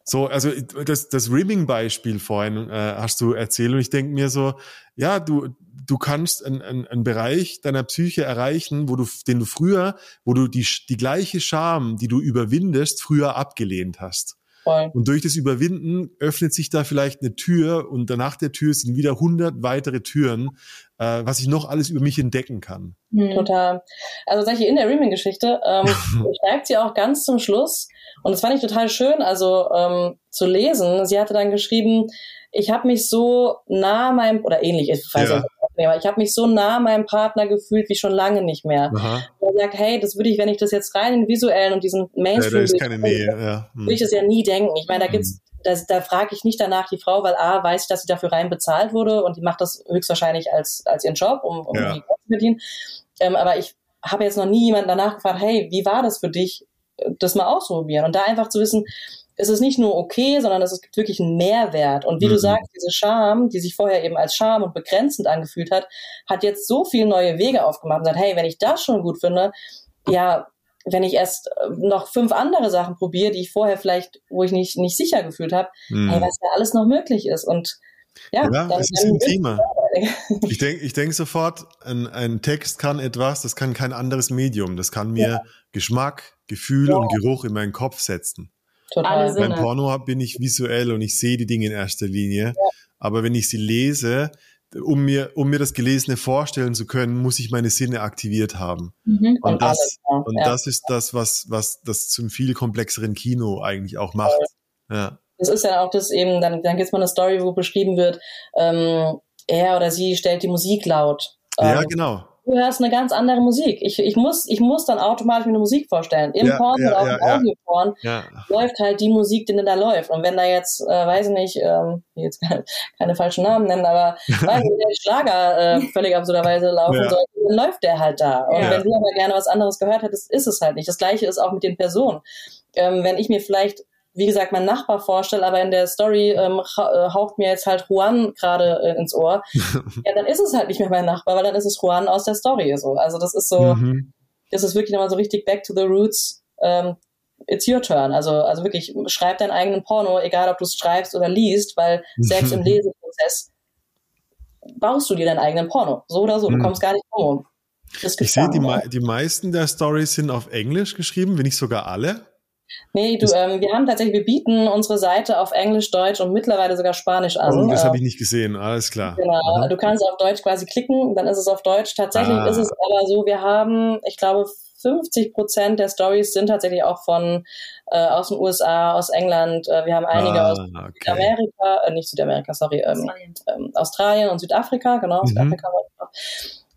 so, 0.09 0.25
also 0.25 0.49
das, 0.85 1.09
das 1.09 1.31
Rimming-Beispiel 1.31 2.17
vorhin 2.19 2.69
äh, 2.69 2.95
hast 2.97 3.21
du 3.21 3.33
erzählt 3.33 3.73
und 3.73 3.79
ich 3.79 3.91
denke 3.91 4.11
mir 4.11 4.29
so, 4.29 4.55
ja, 4.95 5.19
du, 5.19 5.49
du 5.85 5.97
kannst 5.99 6.43
einen, 6.43 6.63
einen, 6.63 6.87
einen 6.87 7.03
Bereich 7.03 7.61
deiner 7.61 7.83
Psyche 7.83 8.23
erreichen, 8.23 8.89
wo 8.89 8.95
du, 8.95 9.07
den 9.27 9.37
du 9.37 9.45
früher, 9.45 9.97
wo 10.25 10.33
du 10.33 10.47
die, 10.47 10.65
die 10.89 10.97
gleiche 10.97 11.39
Scham, 11.39 11.97
die 11.97 12.07
du 12.07 12.19
überwindest, 12.19 13.03
früher 13.03 13.35
abgelehnt 13.35 14.01
hast. 14.01 14.38
Voll. 14.69 14.91
Und 14.93 15.07
durch 15.07 15.21
das 15.21 15.35
Überwinden 15.35 16.11
öffnet 16.19 16.53
sich 16.53 16.69
da 16.69 16.83
vielleicht 16.83 17.21
eine 17.21 17.35
Tür 17.35 17.89
und 17.91 18.09
danach 18.09 18.35
der 18.35 18.51
Tür 18.51 18.73
sind 18.73 18.95
wieder 18.95 19.19
hundert 19.19 19.55
weitere 19.57 20.01
Türen, 20.01 20.49
äh, 20.97 21.21
was 21.23 21.39
ich 21.39 21.47
noch 21.47 21.67
alles 21.67 21.89
über 21.89 22.01
mich 22.01 22.19
entdecken 22.19 22.61
kann. 22.61 22.95
Mhm. 23.11 23.35
Total. 23.35 23.83
Also 24.25 24.45
sag 24.45 24.59
ich 24.59 24.67
in 24.67 24.75
der 24.75 24.87
Rimming-Geschichte 24.87 25.59
ähm, 25.65 25.87
schreibt 26.43 26.67
sie 26.67 26.77
auch 26.77 26.93
ganz 26.93 27.23
zum 27.23 27.39
Schluss 27.39 27.87
und 28.23 28.31
das 28.31 28.41
fand 28.41 28.55
ich 28.55 28.61
total 28.61 28.89
schön, 28.89 29.21
also 29.21 29.69
ähm, 29.75 30.19
zu 30.29 30.45
lesen. 30.45 31.05
Sie 31.05 31.19
hatte 31.19 31.33
dann 31.33 31.51
geschrieben, 31.51 32.07
ich 32.51 32.69
habe 32.69 32.87
mich 32.87 33.09
so 33.09 33.57
nah 33.67 34.11
meinem 34.11 34.43
oder 34.43 34.63
ähnlich, 34.63 34.89
ich 34.89 35.13
weiß 35.13 35.29
ja. 35.29 35.35
nicht, 35.37 35.47
ich 35.79 36.05
habe 36.05 36.19
mich 36.19 36.33
so 36.33 36.47
nah 36.47 36.79
meinem 36.79 37.05
Partner 37.05 37.47
gefühlt 37.47 37.89
wie 37.89 37.95
schon 37.95 38.11
lange 38.11 38.41
nicht 38.41 38.65
mehr. 38.65 38.91
Und 39.39 39.55
er 39.55 39.63
sagt, 39.63 39.73
hey, 39.75 39.99
das 39.99 40.15
würde 40.15 40.29
ich, 40.29 40.37
wenn 40.37 40.49
ich 40.49 40.57
das 40.57 40.71
jetzt 40.71 40.93
rein 40.95 41.13
in 41.13 41.27
visuellen 41.27 41.73
und 41.73 41.83
diesen 41.83 42.09
Mainstream, 42.15 42.53
ja, 42.53 42.59
da 42.59 42.63
ist 42.63 42.79
keine 42.79 42.97
Nähe, 42.97 43.27
ja. 43.27 43.69
Hm. 43.73 43.81
würde 43.81 43.93
ich 43.93 43.99
das 44.01 44.11
ja 44.11 44.23
nie 44.23 44.43
denken. 44.43 44.75
Ich 44.77 44.87
meine, 44.87 44.99
da 44.99 45.05
hm. 45.05 45.13
gibt's 45.13 45.41
da, 45.63 45.75
da 45.87 46.01
frage 46.01 46.35
ich 46.35 46.43
nicht 46.43 46.59
danach 46.59 46.87
die 46.87 46.97
Frau, 46.97 47.23
weil 47.23 47.35
A, 47.35 47.63
weiß 47.63 47.83
ich, 47.83 47.87
dass 47.87 48.01
sie 48.01 48.07
dafür 48.07 48.31
rein 48.31 48.49
bezahlt 48.49 48.93
wurde 48.93 49.23
und 49.23 49.37
die 49.37 49.41
macht 49.41 49.61
das 49.61 49.83
höchstwahrscheinlich 49.89 50.51
als, 50.51 50.83
als 50.85 51.03
ihren 51.03 51.15
Job, 51.15 51.41
um, 51.43 51.65
um 51.65 51.75
ja. 51.75 51.93
die 51.93 51.99
Geld 51.99 52.19
zu 52.21 52.27
verdienen. 52.27 52.59
Ähm, 53.19 53.35
aber 53.35 53.57
ich 53.57 53.75
habe 54.03 54.23
jetzt 54.23 54.37
noch 54.37 54.45
nie 54.45 54.67
jemanden 54.67 54.87
danach 54.87 55.15
gefragt, 55.15 55.41
hey, 55.41 55.67
wie 55.71 55.85
war 55.85 56.01
das 56.01 56.19
für 56.19 56.29
dich, 56.29 56.65
das 57.19 57.35
mal 57.35 57.47
ausprobieren? 57.47 58.05
Und 58.05 58.15
da 58.15 58.23
einfach 58.23 58.49
zu 58.49 58.59
wissen, 58.59 58.85
es 59.39 59.47
ist 59.47 59.61
nicht 59.61 59.79
nur 59.79 59.95
okay, 59.95 60.41
sondern 60.41 60.61
es 60.61 60.81
gibt 60.81 60.97
wirklich 60.97 61.21
einen 61.21 61.37
Mehrwert. 61.37 62.03
Und 62.03 62.21
wie 62.21 62.25
mhm. 62.25 62.31
du 62.31 62.37
sagst, 62.37 62.69
diese 62.75 62.91
Scham, 62.91 63.47
die 63.47 63.61
sich 63.61 63.73
vorher 63.73 64.03
eben 64.03 64.17
als 64.17 64.35
Scham 64.35 64.63
und 64.63 64.73
begrenzend 64.73 65.27
angefühlt 65.27 65.71
hat, 65.71 65.87
hat 66.27 66.43
jetzt 66.43 66.67
so 66.67 66.83
viele 66.83 67.07
neue 67.07 67.37
Wege 67.37 67.63
aufgemacht 67.63 67.99
und 67.99 68.05
sagt, 68.05 68.17
hey, 68.17 68.35
wenn 68.35 68.45
ich 68.45 68.57
das 68.57 68.83
schon 68.83 69.01
gut 69.01 69.21
finde, 69.21 69.51
ja, 70.09 70.47
wenn 70.83 71.03
ich 71.03 71.13
erst 71.13 71.47
äh, 71.47 71.69
noch 71.77 72.09
fünf 72.09 72.33
andere 72.33 72.69
Sachen 72.69 72.97
probiere, 72.97 73.31
die 73.31 73.39
ich 73.39 73.51
vorher 73.51 73.77
vielleicht, 73.77 74.21
wo 74.29 74.43
ich 74.43 74.51
nicht, 74.51 74.77
nicht 74.77 74.97
sicher 74.97 75.23
gefühlt 75.23 75.53
habe, 75.53 75.69
mhm. 75.87 76.09
hey, 76.09 76.19
was 76.21 76.37
da 76.41 76.47
alles 76.53 76.73
noch 76.73 76.85
möglich 76.85 77.25
ist. 77.25 77.45
Und 77.45 77.79
ja, 78.33 78.43
ja 78.43 78.49
dann, 78.49 78.71
es 78.71 78.91
ist 78.91 79.05
ein 79.05 79.19
Thema. 79.19 79.57
Ich 80.47 80.59
denke 80.59 80.85
ich 80.85 80.93
denk 80.93 81.15
sofort, 81.15 81.65
ein, 81.81 82.05
ein 82.05 82.43
Text 82.43 82.77
kann 82.77 82.99
etwas, 82.99 83.41
das 83.41 83.55
kann 83.55 83.73
kein 83.73 83.91
anderes 83.91 84.29
Medium. 84.29 84.77
Das 84.77 84.91
kann 84.91 85.11
mir 85.11 85.27
ja. 85.27 85.41
Geschmack, 85.71 86.37
Gefühl 86.45 86.89
ja. 86.89 86.95
und 86.95 87.09
Geruch 87.11 87.43
in 87.43 87.53
meinen 87.53 87.73
Kopf 87.73 87.99
setzen. 87.99 88.51
Total. 88.91 89.33
Beim 89.33 89.55
Porno 89.55 89.97
bin 89.99 90.19
ich 90.19 90.39
visuell 90.39 90.91
und 90.91 91.01
ich 91.01 91.17
sehe 91.17 91.37
die 91.37 91.45
Dinge 91.45 91.67
in 91.67 91.71
erster 91.71 92.07
Linie. 92.07 92.53
Ja. 92.55 92.69
Aber 92.97 93.23
wenn 93.23 93.35
ich 93.35 93.49
sie 93.49 93.57
lese, 93.57 94.31
um 94.75 95.03
mir, 95.03 95.31
um 95.35 95.49
mir 95.49 95.59
das 95.59 95.73
Gelesene 95.73 96.17
vorstellen 96.17 96.75
zu 96.75 96.85
können, 96.85 97.17
muss 97.17 97.39
ich 97.39 97.49
meine 97.51 97.69
Sinne 97.69 98.01
aktiviert 98.01 98.59
haben. 98.59 98.93
Mhm. 99.03 99.39
Und, 99.41 99.53
und, 99.53 99.61
das, 99.61 99.99
alles, 100.03 100.25
und 100.25 100.37
ja. 100.37 100.45
das 100.45 100.67
ist 100.67 100.83
das, 100.87 101.13
was, 101.13 101.45
was 101.49 101.81
das 101.81 102.09
zum 102.09 102.29
viel 102.29 102.53
komplexeren 102.53 103.13
Kino 103.13 103.61
eigentlich 103.61 103.97
auch 103.97 104.13
macht. 104.13 104.37
Ja. 104.91 105.19
Das 105.37 105.49
ist 105.49 105.63
ja 105.63 105.81
auch 105.81 105.89
das 105.89 106.11
eben, 106.11 106.41
dann, 106.41 106.61
dann 106.61 106.75
gibt 106.75 106.87
es 106.87 106.91
mal 106.91 106.99
eine 106.99 107.07
Story, 107.07 107.41
wo 107.41 107.53
beschrieben 107.53 107.95
wird, 107.95 108.19
ähm, 108.57 109.19
er 109.47 109.77
oder 109.77 109.89
sie 109.89 110.15
stellt 110.15 110.43
die 110.43 110.47
Musik 110.47 110.85
laut. 110.85 111.37
Ja, 111.57 111.81
ähm, 111.81 111.87
genau 111.87 112.28
du 112.49 112.57
hörst 112.57 112.81
eine 112.81 112.89
ganz 112.89 113.11
andere 113.11 113.41
Musik. 113.41 113.79
Ich, 113.81 113.99
ich, 113.99 114.15
muss, 114.15 114.47
ich 114.47 114.59
muss 114.59 114.85
dann 114.85 114.97
automatisch 114.97 115.45
mir 115.45 115.51
eine 115.51 115.59
Musik 115.59 115.87
vorstellen. 115.87 116.33
Im 116.33 116.47
ja, 116.47 116.57
Porn 116.57 116.81
ja, 116.81 116.87
oder 116.87 116.99
auch 116.99 117.07
ja, 117.07 117.15
im 117.15 117.21
Audioporn 117.21 117.93
ja. 118.01 118.23
läuft 118.47 118.79
halt 118.79 118.99
die 118.99 119.09
Musik, 119.09 119.45
die 119.45 119.55
da 119.55 119.75
läuft. 119.75 120.09
Und 120.09 120.23
wenn 120.23 120.35
da 120.35 120.45
jetzt, 120.45 120.81
äh, 120.81 121.07
weiß 121.07 121.27
ich 121.27 121.33
nicht, 121.33 121.57
ähm, 121.61 122.03
jetzt 122.15 122.41
keine, 122.41 122.63
keine 122.97 123.15
falschen 123.15 123.43
Namen 123.43 123.67
nennen, 123.67 123.85
aber 123.85 124.17
weiß 124.27 124.63
ich, 124.63 124.71
der 124.77 124.95
Schlager 124.99 125.57
äh, 125.57 125.81
völlig 125.93 126.15
absurderweise 126.15 126.69
laufen 126.71 127.07
soll, 127.09 127.23
dann 127.47 127.55
läuft 127.55 127.83
der 127.83 127.99
halt 127.99 128.19
da. 128.19 128.45
Und 128.45 128.69
wenn 128.69 128.83
du 128.83 128.95
aber 128.95 129.11
gerne 129.15 129.33
was 129.33 129.47
anderes 129.47 129.77
gehört 129.77 130.01
hättest, 130.01 130.31
ist 130.31 130.47
es 130.47 130.59
halt 130.61 130.75
nicht. 130.75 130.87
Das 130.87 130.97
gleiche 130.97 131.27
ist 131.27 131.37
auch 131.37 131.51
mit 131.51 131.63
den 131.63 131.77
Personen. 131.77 132.21
Ähm, 132.75 133.03
wenn 133.03 133.17
ich 133.17 133.29
mir 133.29 133.41
vielleicht 133.41 133.83
wie 134.13 134.25
gesagt, 134.25 134.51
mein 134.51 134.65
Nachbar 134.65 134.99
vorstelle, 134.99 135.45
aber 135.45 135.61
in 135.61 135.71
der 135.71 135.87
Story 135.87 136.31
ähm, 136.31 136.59
äh, 136.59 137.09
haucht 137.09 137.37
mir 137.37 137.49
jetzt 137.49 137.65
halt 137.65 137.85
Juan 137.89 138.33
gerade 138.33 138.81
äh, 138.83 138.99
ins 138.99 139.13
Ohr, 139.13 139.43
ja, 139.53 140.13
dann 140.15 140.25
ist 140.25 140.39
es 140.39 140.53
halt 140.53 140.67
nicht 140.67 140.79
mehr 140.79 140.89
mein 140.89 141.05
Nachbar, 141.05 141.35
weil 141.35 141.43
dann 141.43 141.55
ist 141.55 141.65
es 141.65 141.79
Juan 141.81 142.07
aus 142.07 142.23
der 142.23 142.35
Story 142.35 142.75
so. 142.77 142.95
Also 142.95 143.17
das 143.19 143.33
ist 143.35 143.49
so, 143.49 143.75
mhm. 143.75 144.13
das 144.51 144.63
ist 144.63 144.75
wirklich 144.75 144.91
nochmal 144.91 145.09
so 145.09 145.15
richtig 145.15 145.45
back 145.45 145.63
to 145.63 145.73
the 145.75 145.83
roots. 145.83 146.43
Ähm, 146.61 146.95
it's 147.47 147.67
your 147.67 147.81
turn. 147.81 148.11
Also, 148.11 148.31
also 148.31 148.63
wirklich, 148.63 148.93
schreib 149.07 149.37
deinen 149.37 149.51
eigenen 149.51 149.83
Porno, 149.83 150.19
egal 150.19 150.49
ob 150.49 150.57
du 150.57 150.65
es 150.65 150.75
schreibst 150.75 151.15
oder 151.15 151.29
liest, 151.29 151.77
weil 151.77 152.03
selbst 152.17 152.51
im 152.51 152.63
Leseprozess 152.63 153.51
baust 154.77 155.09
du 155.09 155.15
dir 155.15 155.25
deinen 155.25 155.39
eigenen 155.39 155.67
Porno. 155.67 156.03
So 156.07 156.21
oder 156.21 156.39
so, 156.39 156.49
du 156.49 156.57
mhm. 156.57 156.63
kommst 156.63 156.81
gar 156.81 156.93
nicht 156.93 157.05
rum. 157.15 157.45
Ich 158.01 158.31
sehe, 158.31 158.49
die, 158.51 158.89
die 158.89 158.99
meisten 158.99 159.51
der 159.51 159.67
Stories 159.67 160.13
sind 160.13 160.29
auf 160.29 160.51
Englisch 160.51 160.95
geschrieben, 160.95 161.37
wenn 161.37 161.43
nicht 161.43 161.57
sogar 161.57 161.87
alle. 161.87 162.27
Nee, 162.93 163.17
du, 163.17 163.27
ähm, 163.33 163.61
wir 163.61 163.71
haben 163.71 163.85
tatsächlich, 163.85 164.13
wir 164.13 164.25
bieten 164.25 164.67
unsere 164.67 164.97
Seite 164.97 165.39
auf 165.39 165.51
Englisch, 165.51 165.91
Deutsch 165.91 166.19
und 166.21 166.33
mittlerweile 166.33 166.75
sogar 166.77 166.93
Spanisch 166.93 167.37
an. 167.37 167.65
Oh, 167.65 167.69
das 167.69 167.83
habe 167.83 167.97
ich 167.97 168.03
nicht 168.03 168.17
gesehen, 168.17 168.55
alles 168.55 168.91
klar. 168.91 169.15
Genau, 169.15 169.39
Aha. 169.57 169.67
du 169.67 169.77
kannst 169.77 170.03
auf 170.03 170.17
Deutsch 170.17 170.41
quasi 170.41 170.65
klicken, 170.65 171.15
dann 171.15 171.27
ist 171.27 171.37
es 171.37 171.47
auf 171.47 171.61
Deutsch. 171.61 171.95
Tatsächlich 171.95 172.37
ah. 172.37 172.47
ist 172.47 172.57
es 172.57 172.71
aber 172.71 173.07
so, 173.07 173.25
wir 173.25 173.41
haben, 173.41 173.99
ich 174.05 174.17
glaube, 174.17 174.45
50 174.81 175.33
Prozent 175.33 175.79
der 175.79 175.89
Stories 175.89 176.33
sind 176.33 176.47
tatsächlich 176.47 176.83
auch 176.83 177.03
von 177.03 177.43
äh, 177.91 178.07
aus 178.07 178.29
den 178.29 178.39
USA, 178.39 178.93
aus 178.93 179.09
England. 179.09 179.67
Äh, 179.67 179.85
wir 179.85 179.95
haben 179.95 180.05
einige 180.05 180.41
ah, 180.41 180.51
aus 180.51 180.59
okay. 180.59 180.91
Südamerika, 180.99 181.81
äh, 181.85 181.91
nicht 181.91 182.09
Südamerika, 182.09 182.53
sorry, 182.53 182.79
ähm, 182.79 182.99
Australien. 182.99 183.33
Ähm, 183.47 183.71
Australien 183.75 184.29
und 184.29 184.39
Südafrika, 184.39 184.97
genau, 184.97 185.21
mhm. 185.23 185.27
Südafrika 185.27 185.67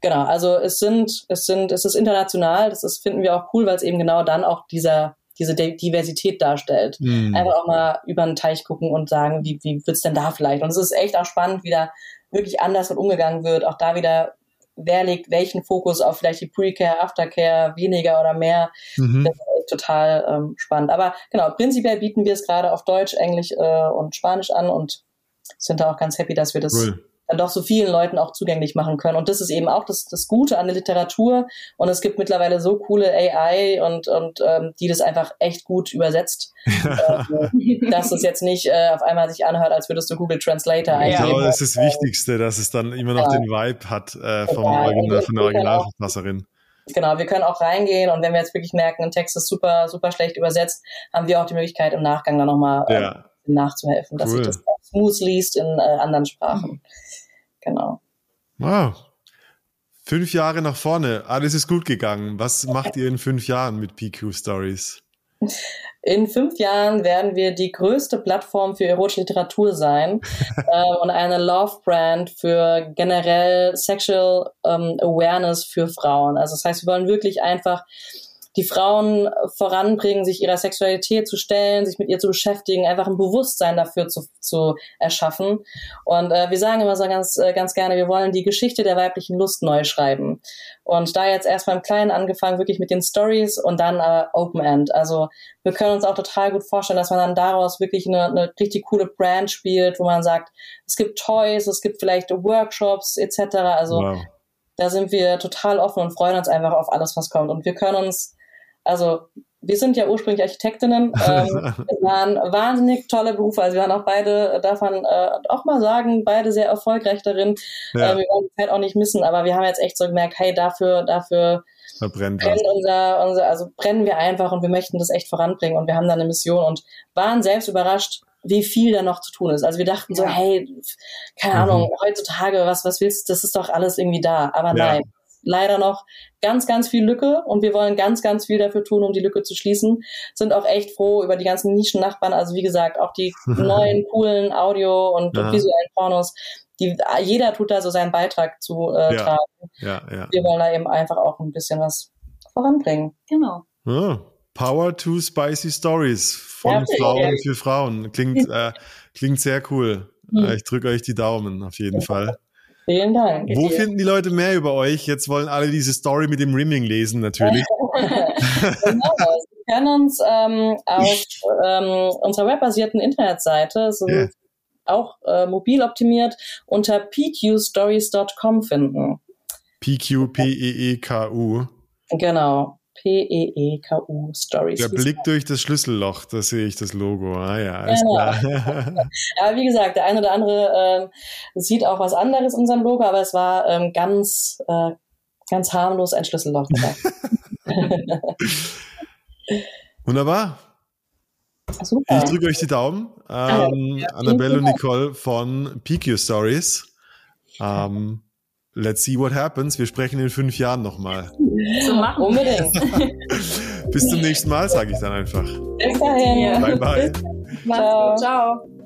Genau, 0.00 0.24
also 0.24 0.56
es 0.56 0.80
sind, 0.80 1.24
es 1.28 1.46
sind, 1.46 1.70
es 1.70 1.84
ist 1.84 1.94
international, 1.94 2.70
das 2.70 2.82
ist, 2.82 3.02
finden 3.02 3.22
wir 3.22 3.36
auch 3.36 3.54
cool, 3.54 3.66
weil 3.66 3.76
es 3.76 3.82
eben 3.82 3.98
genau 3.98 4.24
dann 4.24 4.42
auch 4.42 4.66
dieser 4.66 5.16
diese 5.42 5.54
Diversität 5.54 6.40
darstellt. 6.40 6.98
Mhm. 7.00 7.34
Einfach 7.34 7.54
auch 7.54 7.66
mal 7.66 8.00
über 8.06 8.24
den 8.24 8.36
Teich 8.36 8.64
gucken 8.64 8.90
und 8.90 9.08
sagen, 9.08 9.44
wie, 9.44 9.58
wie 9.62 9.82
wird's 9.86 10.00
denn 10.00 10.14
da 10.14 10.30
vielleicht? 10.30 10.62
Und 10.62 10.70
es 10.70 10.76
ist 10.76 10.92
echt 10.92 11.16
auch 11.16 11.26
spannend, 11.26 11.64
wie 11.64 11.70
da 11.70 11.90
wirklich 12.30 12.60
anders 12.60 12.90
mit 12.90 12.98
umgegangen 12.98 13.44
wird. 13.44 13.66
Auch 13.66 13.76
da 13.76 13.94
wieder, 13.94 14.34
wer 14.76 15.04
legt 15.04 15.30
welchen 15.30 15.64
Fokus 15.64 16.00
auf 16.00 16.18
vielleicht 16.18 16.40
die 16.40 16.46
Pre-Care, 16.46 17.00
Aftercare, 17.00 17.74
weniger 17.76 18.20
oder 18.20 18.34
mehr. 18.34 18.70
Mhm. 18.96 19.24
Das 19.24 19.34
ist 19.34 19.68
total 19.68 20.24
ähm, 20.28 20.54
spannend. 20.56 20.90
Aber 20.90 21.14
genau, 21.30 21.50
prinzipiell 21.50 21.98
bieten 21.98 22.24
wir 22.24 22.32
es 22.32 22.46
gerade 22.46 22.72
auf 22.72 22.84
Deutsch, 22.84 23.14
Englisch 23.14 23.50
äh, 23.52 23.88
und 23.88 24.14
Spanisch 24.14 24.50
an 24.50 24.70
und 24.70 25.02
sind 25.58 25.80
da 25.80 25.90
auch 25.90 25.96
ganz 25.96 26.18
happy, 26.18 26.34
dass 26.34 26.54
wir 26.54 26.60
das 26.60 26.74
cool 26.74 27.04
dann 27.32 27.38
doch 27.38 27.50
so 27.50 27.62
vielen 27.62 27.90
Leuten 27.90 28.18
auch 28.18 28.32
zugänglich 28.32 28.74
machen 28.74 28.98
können. 28.98 29.16
Und 29.16 29.28
das 29.28 29.40
ist 29.40 29.50
eben 29.50 29.68
auch 29.68 29.84
das, 29.84 30.04
das 30.04 30.28
Gute 30.28 30.58
an 30.58 30.66
der 30.66 30.74
Literatur. 30.74 31.46
Und 31.76 31.88
es 31.88 32.00
gibt 32.00 32.18
mittlerweile 32.18 32.60
so 32.60 32.78
coole 32.78 33.10
AI 33.10 33.82
und, 33.82 34.06
und 34.06 34.40
ähm, 34.46 34.74
die 34.78 34.88
das 34.88 35.00
einfach 35.00 35.32
echt 35.38 35.64
gut 35.64 35.92
übersetzt, 35.92 36.52
äh, 36.66 37.90
dass 37.90 38.12
es 38.12 38.22
jetzt 38.22 38.42
nicht 38.42 38.66
äh, 38.66 38.90
auf 38.94 39.02
einmal 39.02 39.30
sich 39.30 39.46
anhört, 39.46 39.72
als 39.72 39.88
würdest 39.88 40.10
du 40.10 40.16
Google 40.16 40.38
Translator 40.38 40.94
eingeben. 40.94 41.40
Ja, 41.40 41.46
das 41.46 41.60
ist 41.60 41.76
das 41.76 41.84
Wichtigste, 41.84 42.38
dass 42.38 42.58
es 42.58 42.70
dann 42.70 42.92
immer 42.92 43.14
noch 43.14 43.32
ja. 43.32 43.38
den 43.38 43.48
Vibe 43.48 43.88
hat 43.88 44.14
äh, 44.14 44.46
vom 44.46 44.64
ja, 44.64 44.84
Original, 44.84 45.22
von 45.22 45.34
der 45.34 45.44
Originalverfasserin. 45.44 46.46
Genau, 46.92 47.16
wir 47.16 47.26
können 47.26 47.44
auch 47.44 47.60
reingehen 47.60 48.10
und 48.10 48.22
wenn 48.22 48.32
wir 48.32 48.40
jetzt 48.40 48.54
wirklich 48.54 48.72
merken, 48.72 49.04
ein 49.04 49.12
Text 49.12 49.36
ist 49.36 49.48
super, 49.48 49.88
super 49.88 50.10
schlecht 50.10 50.36
übersetzt, 50.36 50.84
haben 51.14 51.28
wir 51.28 51.40
auch 51.40 51.46
die 51.46 51.54
Möglichkeit 51.54 51.92
im 51.92 52.02
Nachgang 52.02 52.38
dann 52.38 52.48
nochmal 52.48 52.84
ja. 52.88 53.24
nachzuhelfen, 53.46 54.18
dass 54.18 54.30
cool. 54.30 54.38
sich 54.38 54.46
das 54.48 54.66
auch 54.66 54.82
smooth 54.92 55.20
liest 55.20 55.56
in 55.56 55.66
äh, 55.78 55.82
anderen 56.00 56.26
Sprachen. 56.26 56.82
Genau. 57.62 58.00
Wow. 58.58 58.94
Fünf 60.04 60.32
Jahre 60.32 60.62
nach 60.62 60.76
vorne, 60.76 61.24
alles 61.26 61.54
ist 61.54 61.68
gut 61.68 61.84
gegangen. 61.84 62.38
Was 62.38 62.66
macht 62.66 62.96
ihr 62.96 63.06
in 63.06 63.18
fünf 63.18 63.46
Jahren 63.46 63.78
mit 63.78 63.96
PQ 63.96 64.34
Stories? 64.34 65.02
In 66.02 66.26
fünf 66.26 66.58
Jahren 66.58 67.04
werden 67.04 67.36
wir 67.36 67.54
die 67.54 67.70
größte 67.70 68.18
Plattform 68.18 68.76
für 68.76 68.84
erotische 68.84 69.20
Literatur 69.20 69.72
sein 69.74 70.20
äh, 70.56 70.96
und 71.00 71.10
eine 71.10 71.38
Love-Brand 71.38 72.30
für 72.30 72.92
generell 72.96 73.76
Sexual 73.76 74.50
ähm, 74.64 74.98
Awareness 75.00 75.64
für 75.64 75.88
Frauen. 75.88 76.36
Also 76.36 76.54
das 76.54 76.64
heißt, 76.64 76.82
wir 76.84 76.92
wollen 76.92 77.06
wirklich 77.06 77.42
einfach 77.42 77.84
die 78.56 78.64
Frauen 78.64 79.30
voranbringen, 79.56 80.24
sich 80.24 80.42
ihrer 80.42 80.58
Sexualität 80.58 81.26
zu 81.26 81.36
stellen, 81.36 81.86
sich 81.86 81.98
mit 81.98 82.08
ihr 82.08 82.18
zu 82.18 82.28
beschäftigen, 82.28 82.86
einfach 82.86 83.06
ein 83.06 83.16
Bewusstsein 83.16 83.76
dafür 83.76 84.08
zu, 84.08 84.26
zu 84.40 84.74
erschaffen. 84.98 85.60
Und 86.04 86.30
äh, 86.32 86.50
wir 86.50 86.58
sagen 86.58 86.82
immer 86.82 86.96
so 86.96 87.04
ganz, 87.04 87.38
äh, 87.38 87.52
ganz 87.54 87.72
gerne, 87.72 87.96
wir 87.96 88.08
wollen 88.08 88.32
die 88.32 88.42
Geschichte 88.42 88.82
der 88.82 88.96
weiblichen 88.96 89.38
Lust 89.38 89.62
neu 89.62 89.84
schreiben. 89.84 90.42
Und 90.84 91.16
da 91.16 91.26
jetzt 91.26 91.46
erst 91.46 91.66
beim 91.66 91.80
Kleinen 91.80 92.10
angefangen, 92.10 92.58
wirklich 92.58 92.78
mit 92.78 92.90
den 92.90 93.02
Stories 93.02 93.58
und 93.58 93.80
dann 93.80 94.00
äh, 94.00 94.26
Open 94.34 94.60
End. 94.60 94.94
Also 94.94 95.28
wir 95.62 95.72
können 95.72 95.94
uns 95.94 96.04
auch 96.04 96.14
total 96.14 96.52
gut 96.52 96.68
vorstellen, 96.68 96.98
dass 96.98 97.10
man 97.10 97.20
dann 97.20 97.34
daraus 97.34 97.80
wirklich 97.80 98.06
eine, 98.06 98.24
eine 98.24 98.52
richtig 98.60 98.84
coole 98.84 99.06
Brand 99.06 99.50
spielt, 99.50 99.98
wo 99.98 100.04
man 100.04 100.22
sagt, 100.22 100.50
es 100.86 100.96
gibt 100.96 101.18
Toys, 101.18 101.66
es 101.66 101.80
gibt 101.80 102.00
vielleicht 102.00 102.30
Workshops 102.30 103.16
etc. 103.16 103.56
Also 103.56 104.00
wow. 104.00 104.18
da 104.76 104.90
sind 104.90 105.10
wir 105.10 105.38
total 105.38 105.78
offen 105.78 106.02
und 106.02 106.12
freuen 106.12 106.36
uns 106.36 106.48
einfach 106.48 106.72
auf 106.72 106.92
alles, 106.92 107.16
was 107.16 107.30
kommt. 107.30 107.50
Und 107.50 107.64
wir 107.64 107.74
können 107.74 107.96
uns 107.96 108.36
also 108.84 109.28
wir 109.62 109.76
sind 109.76 109.96
ja 109.96 110.08
ursprünglich 110.08 110.42
Architektinnen. 110.42 111.12
Ähm, 111.22 111.86
es 111.88 112.02
waren 112.02 112.34
wahnsinnig 112.52 113.06
tolle 113.06 113.34
Berufe. 113.34 113.62
Also 113.62 113.76
wir 113.76 113.82
waren 113.82 113.92
auch 113.92 114.04
beide, 114.04 114.60
darf 114.60 114.80
man 114.80 115.04
äh, 115.04 115.30
auch 115.48 115.64
mal 115.64 115.80
sagen, 115.80 116.24
beide 116.24 116.52
sehr 116.52 116.66
erfolgreich 116.66 117.22
darin. 117.22 117.54
Ja. 117.94 118.12
Äh, 118.12 118.16
wir 118.18 118.24
wollen 118.28 118.48
die 118.48 118.62
Zeit 118.62 118.70
auch 118.70 118.78
nicht 118.78 118.96
missen, 118.96 119.22
aber 119.22 119.44
wir 119.44 119.54
haben 119.54 119.64
jetzt 119.64 119.80
echt 119.80 119.96
so 119.96 120.06
gemerkt, 120.06 120.38
hey, 120.38 120.52
dafür, 120.52 121.04
dafür 121.04 121.64
brennt 122.00 122.44
unser, 122.44 123.24
unser, 123.26 123.46
also 123.46 123.68
brennen 123.76 124.04
wir 124.04 124.18
einfach 124.18 124.50
und 124.52 124.62
wir 124.62 124.68
möchten 124.68 124.98
das 124.98 125.10
echt 125.10 125.28
voranbringen 125.28 125.78
und 125.78 125.86
wir 125.86 125.94
haben 125.94 126.08
da 126.08 126.14
eine 126.14 126.24
Mission 126.24 126.64
und 126.64 126.82
waren 127.14 127.42
selbst 127.42 127.68
überrascht, 127.68 128.22
wie 128.42 128.64
viel 128.64 128.92
da 128.92 129.02
noch 129.02 129.20
zu 129.20 129.30
tun 129.30 129.50
ist. 129.50 129.62
Also 129.62 129.78
wir 129.78 129.86
dachten 129.86 130.14
so, 130.14 130.26
hey, 130.26 130.68
keine 131.40 131.54
mhm. 131.54 131.60
Ahnung, 131.60 131.90
heutzutage, 132.04 132.58
was, 132.66 132.84
was 132.84 133.00
willst 133.00 133.28
du, 133.28 133.32
das 133.32 133.44
ist 133.44 133.54
doch 133.54 133.68
alles 133.68 133.98
irgendwie 133.98 134.20
da. 134.20 134.50
Aber 134.54 134.68
ja. 134.76 134.86
nein, 134.86 135.02
leider 135.42 135.78
noch 135.78 136.04
ganz, 136.40 136.66
ganz 136.66 136.88
viel 136.88 137.04
Lücke 137.04 137.42
und 137.46 137.62
wir 137.62 137.74
wollen 137.74 137.96
ganz, 137.96 138.22
ganz 138.22 138.46
viel 138.46 138.58
dafür 138.58 138.84
tun, 138.84 139.02
um 139.02 139.12
die 139.12 139.20
Lücke 139.20 139.42
zu 139.42 139.54
schließen. 139.54 140.02
Sind 140.34 140.52
auch 140.52 140.66
echt 140.66 140.94
froh 140.94 141.22
über 141.22 141.36
die 141.36 141.44
ganzen 141.44 141.74
Nischen-Nachbarn. 141.74 142.32
Also 142.32 142.54
wie 142.54 142.62
gesagt, 142.62 142.98
auch 142.98 143.12
die 143.12 143.32
neuen, 143.46 144.04
coolen 144.10 144.52
Audio- 144.52 145.16
und, 145.16 145.36
ja. 145.36 145.52
visuellen 145.52 145.88
Pornos. 145.94 146.34
Die, 146.80 146.96
jeder 147.22 147.52
tut 147.52 147.70
da 147.70 147.80
so 147.80 147.90
seinen 147.90 148.12
Beitrag 148.12 148.62
zu 148.62 148.92
äh, 148.96 149.14
ja. 149.14 149.22
tragen. 149.22 149.70
Ja, 149.78 150.02
ja. 150.10 150.28
Wir 150.30 150.42
wollen 150.42 150.58
da 150.58 150.72
eben 150.72 150.88
einfach 150.88 151.16
auch 151.16 151.38
ein 151.38 151.52
bisschen 151.52 151.80
was 151.80 152.10
voranbringen. 152.52 153.16
Genau. 153.28 153.62
Oh. 153.86 154.16
Power 154.54 154.96
to 154.96 155.20
Spicy 155.20 155.70
Stories 155.70 156.34
von 156.34 156.84
ja, 156.86 156.96
Frauen 156.98 157.38
für 157.42 157.54
Frauen. 157.54 158.12
Klingt, 158.12 158.48
äh, 158.50 158.72
klingt 159.14 159.40
sehr 159.40 159.62
cool. 159.70 160.10
Mhm. 160.30 160.50
Ich 160.54 160.64
drücke 160.64 160.88
euch 160.88 161.02
die 161.02 161.14
Daumen 161.14 161.62
auf 161.62 161.78
jeden 161.78 162.02
Fall. 162.02 162.36
Vielen 162.84 163.14
Dank. 163.14 163.48
Wo 163.54 163.68
dir. 163.68 163.76
finden 163.76 163.98
die 163.98 164.04
Leute 164.04 164.30
mehr 164.30 164.54
über 164.54 164.74
euch? 164.74 165.06
Jetzt 165.06 165.28
wollen 165.28 165.48
alle 165.48 165.70
diese 165.70 165.92
Story 165.92 166.26
mit 166.26 166.40
dem 166.40 166.54
Rimming 166.54 166.82
lesen, 166.84 167.20
natürlich. 167.20 167.64
genau, 167.92 169.14
Sie 169.50 169.72
können 169.72 169.86
uns 169.86 170.18
ähm, 170.26 170.76
auf 170.86 171.24
ähm, 171.64 172.10
unserer 172.20 172.46
webbasierten 172.48 173.00
Internetseite 173.00 173.92
so 173.92 174.08
yeah. 174.08 174.28
auch 174.84 175.16
äh, 175.26 175.46
mobil 175.46 175.82
optimiert 175.82 176.34
unter 176.66 176.98
pqstories.com 176.98 178.62
finden. 178.62 179.20
PQ, 179.80 180.32
P-E-E-K-U. 180.32 181.66
Genau. 182.10 182.78
P-E-E-K-U 183.02 184.32
Stories. 184.32 184.78
Der 184.78 184.88
Blick 184.88 185.16
durch 185.24 185.44
das 185.44 185.60
Schlüsselloch, 185.60 186.24
da 186.26 186.40
sehe 186.40 186.66
ich 186.66 186.76
das 186.76 186.92
Logo. 186.92 187.34
Ah 187.34 187.58
ja, 187.58 187.80
alles 187.80 188.00
genau. 188.00 188.14
klar. 188.14 188.36
aber 189.42 189.56
wie 189.56 189.66
gesagt, 189.66 189.96
der 189.96 190.04
eine 190.04 190.20
oder 190.20 190.30
andere 190.30 191.10
äh, 191.54 191.60
sieht 191.60 191.84
auch 191.84 191.98
was 191.98 192.14
anderes 192.14 192.54
in 192.54 192.60
unserem 192.60 192.82
Logo, 192.82 193.02
aber 193.02 193.20
es 193.20 193.34
war 193.34 193.68
ähm, 193.68 193.92
ganz, 193.92 194.58
äh, 194.68 194.90
ganz 195.50 195.72
harmlos 195.72 196.12
ein 196.12 196.24
Schlüsselloch. 196.24 196.68
Wunderbar. 200.04 200.58
Super. 201.82 202.18
Ich 202.18 202.24
drücke 202.30 202.46
euch 202.46 202.58
die 202.58 202.66
Daumen. 202.68 203.08
Ähm, 203.28 203.98
ja, 203.98 204.08
Annabelle 204.08 204.58
und 204.58 204.64
Nicole 204.64 205.14
von 205.14 205.80
PQ 205.82 206.18
Stories. 206.18 206.86
Ähm, 207.60 208.22
let's 208.74 209.02
see 209.02 209.18
what 209.18 209.32
happens. 209.32 209.78
Wir 209.78 209.86
sprechen 209.86 210.20
in 210.20 210.30
fünf 210.30 210.58
Jahren 210.58 210.82
nochmal. 210.82 211.30
So 211.86 211.94
machen. 211.94 212.24
Unbedingt. 212.24 212.72
Bis 213.90 214.08
zum 214.08 214.20
nächsten 214.20 214.48
Mal, 214.48 214.68
sage 214.68 214.92
ich 214.92 214.98
dann 214.98 215.12
einfach. 215.12 215.44
Bis 215.44 215.98
dahin. 215.98 216.60
Bye, 216.60 216.76
bye. 216.76 217.12
Ciao. 217.66 218.16
Ciao. 218.16 218.81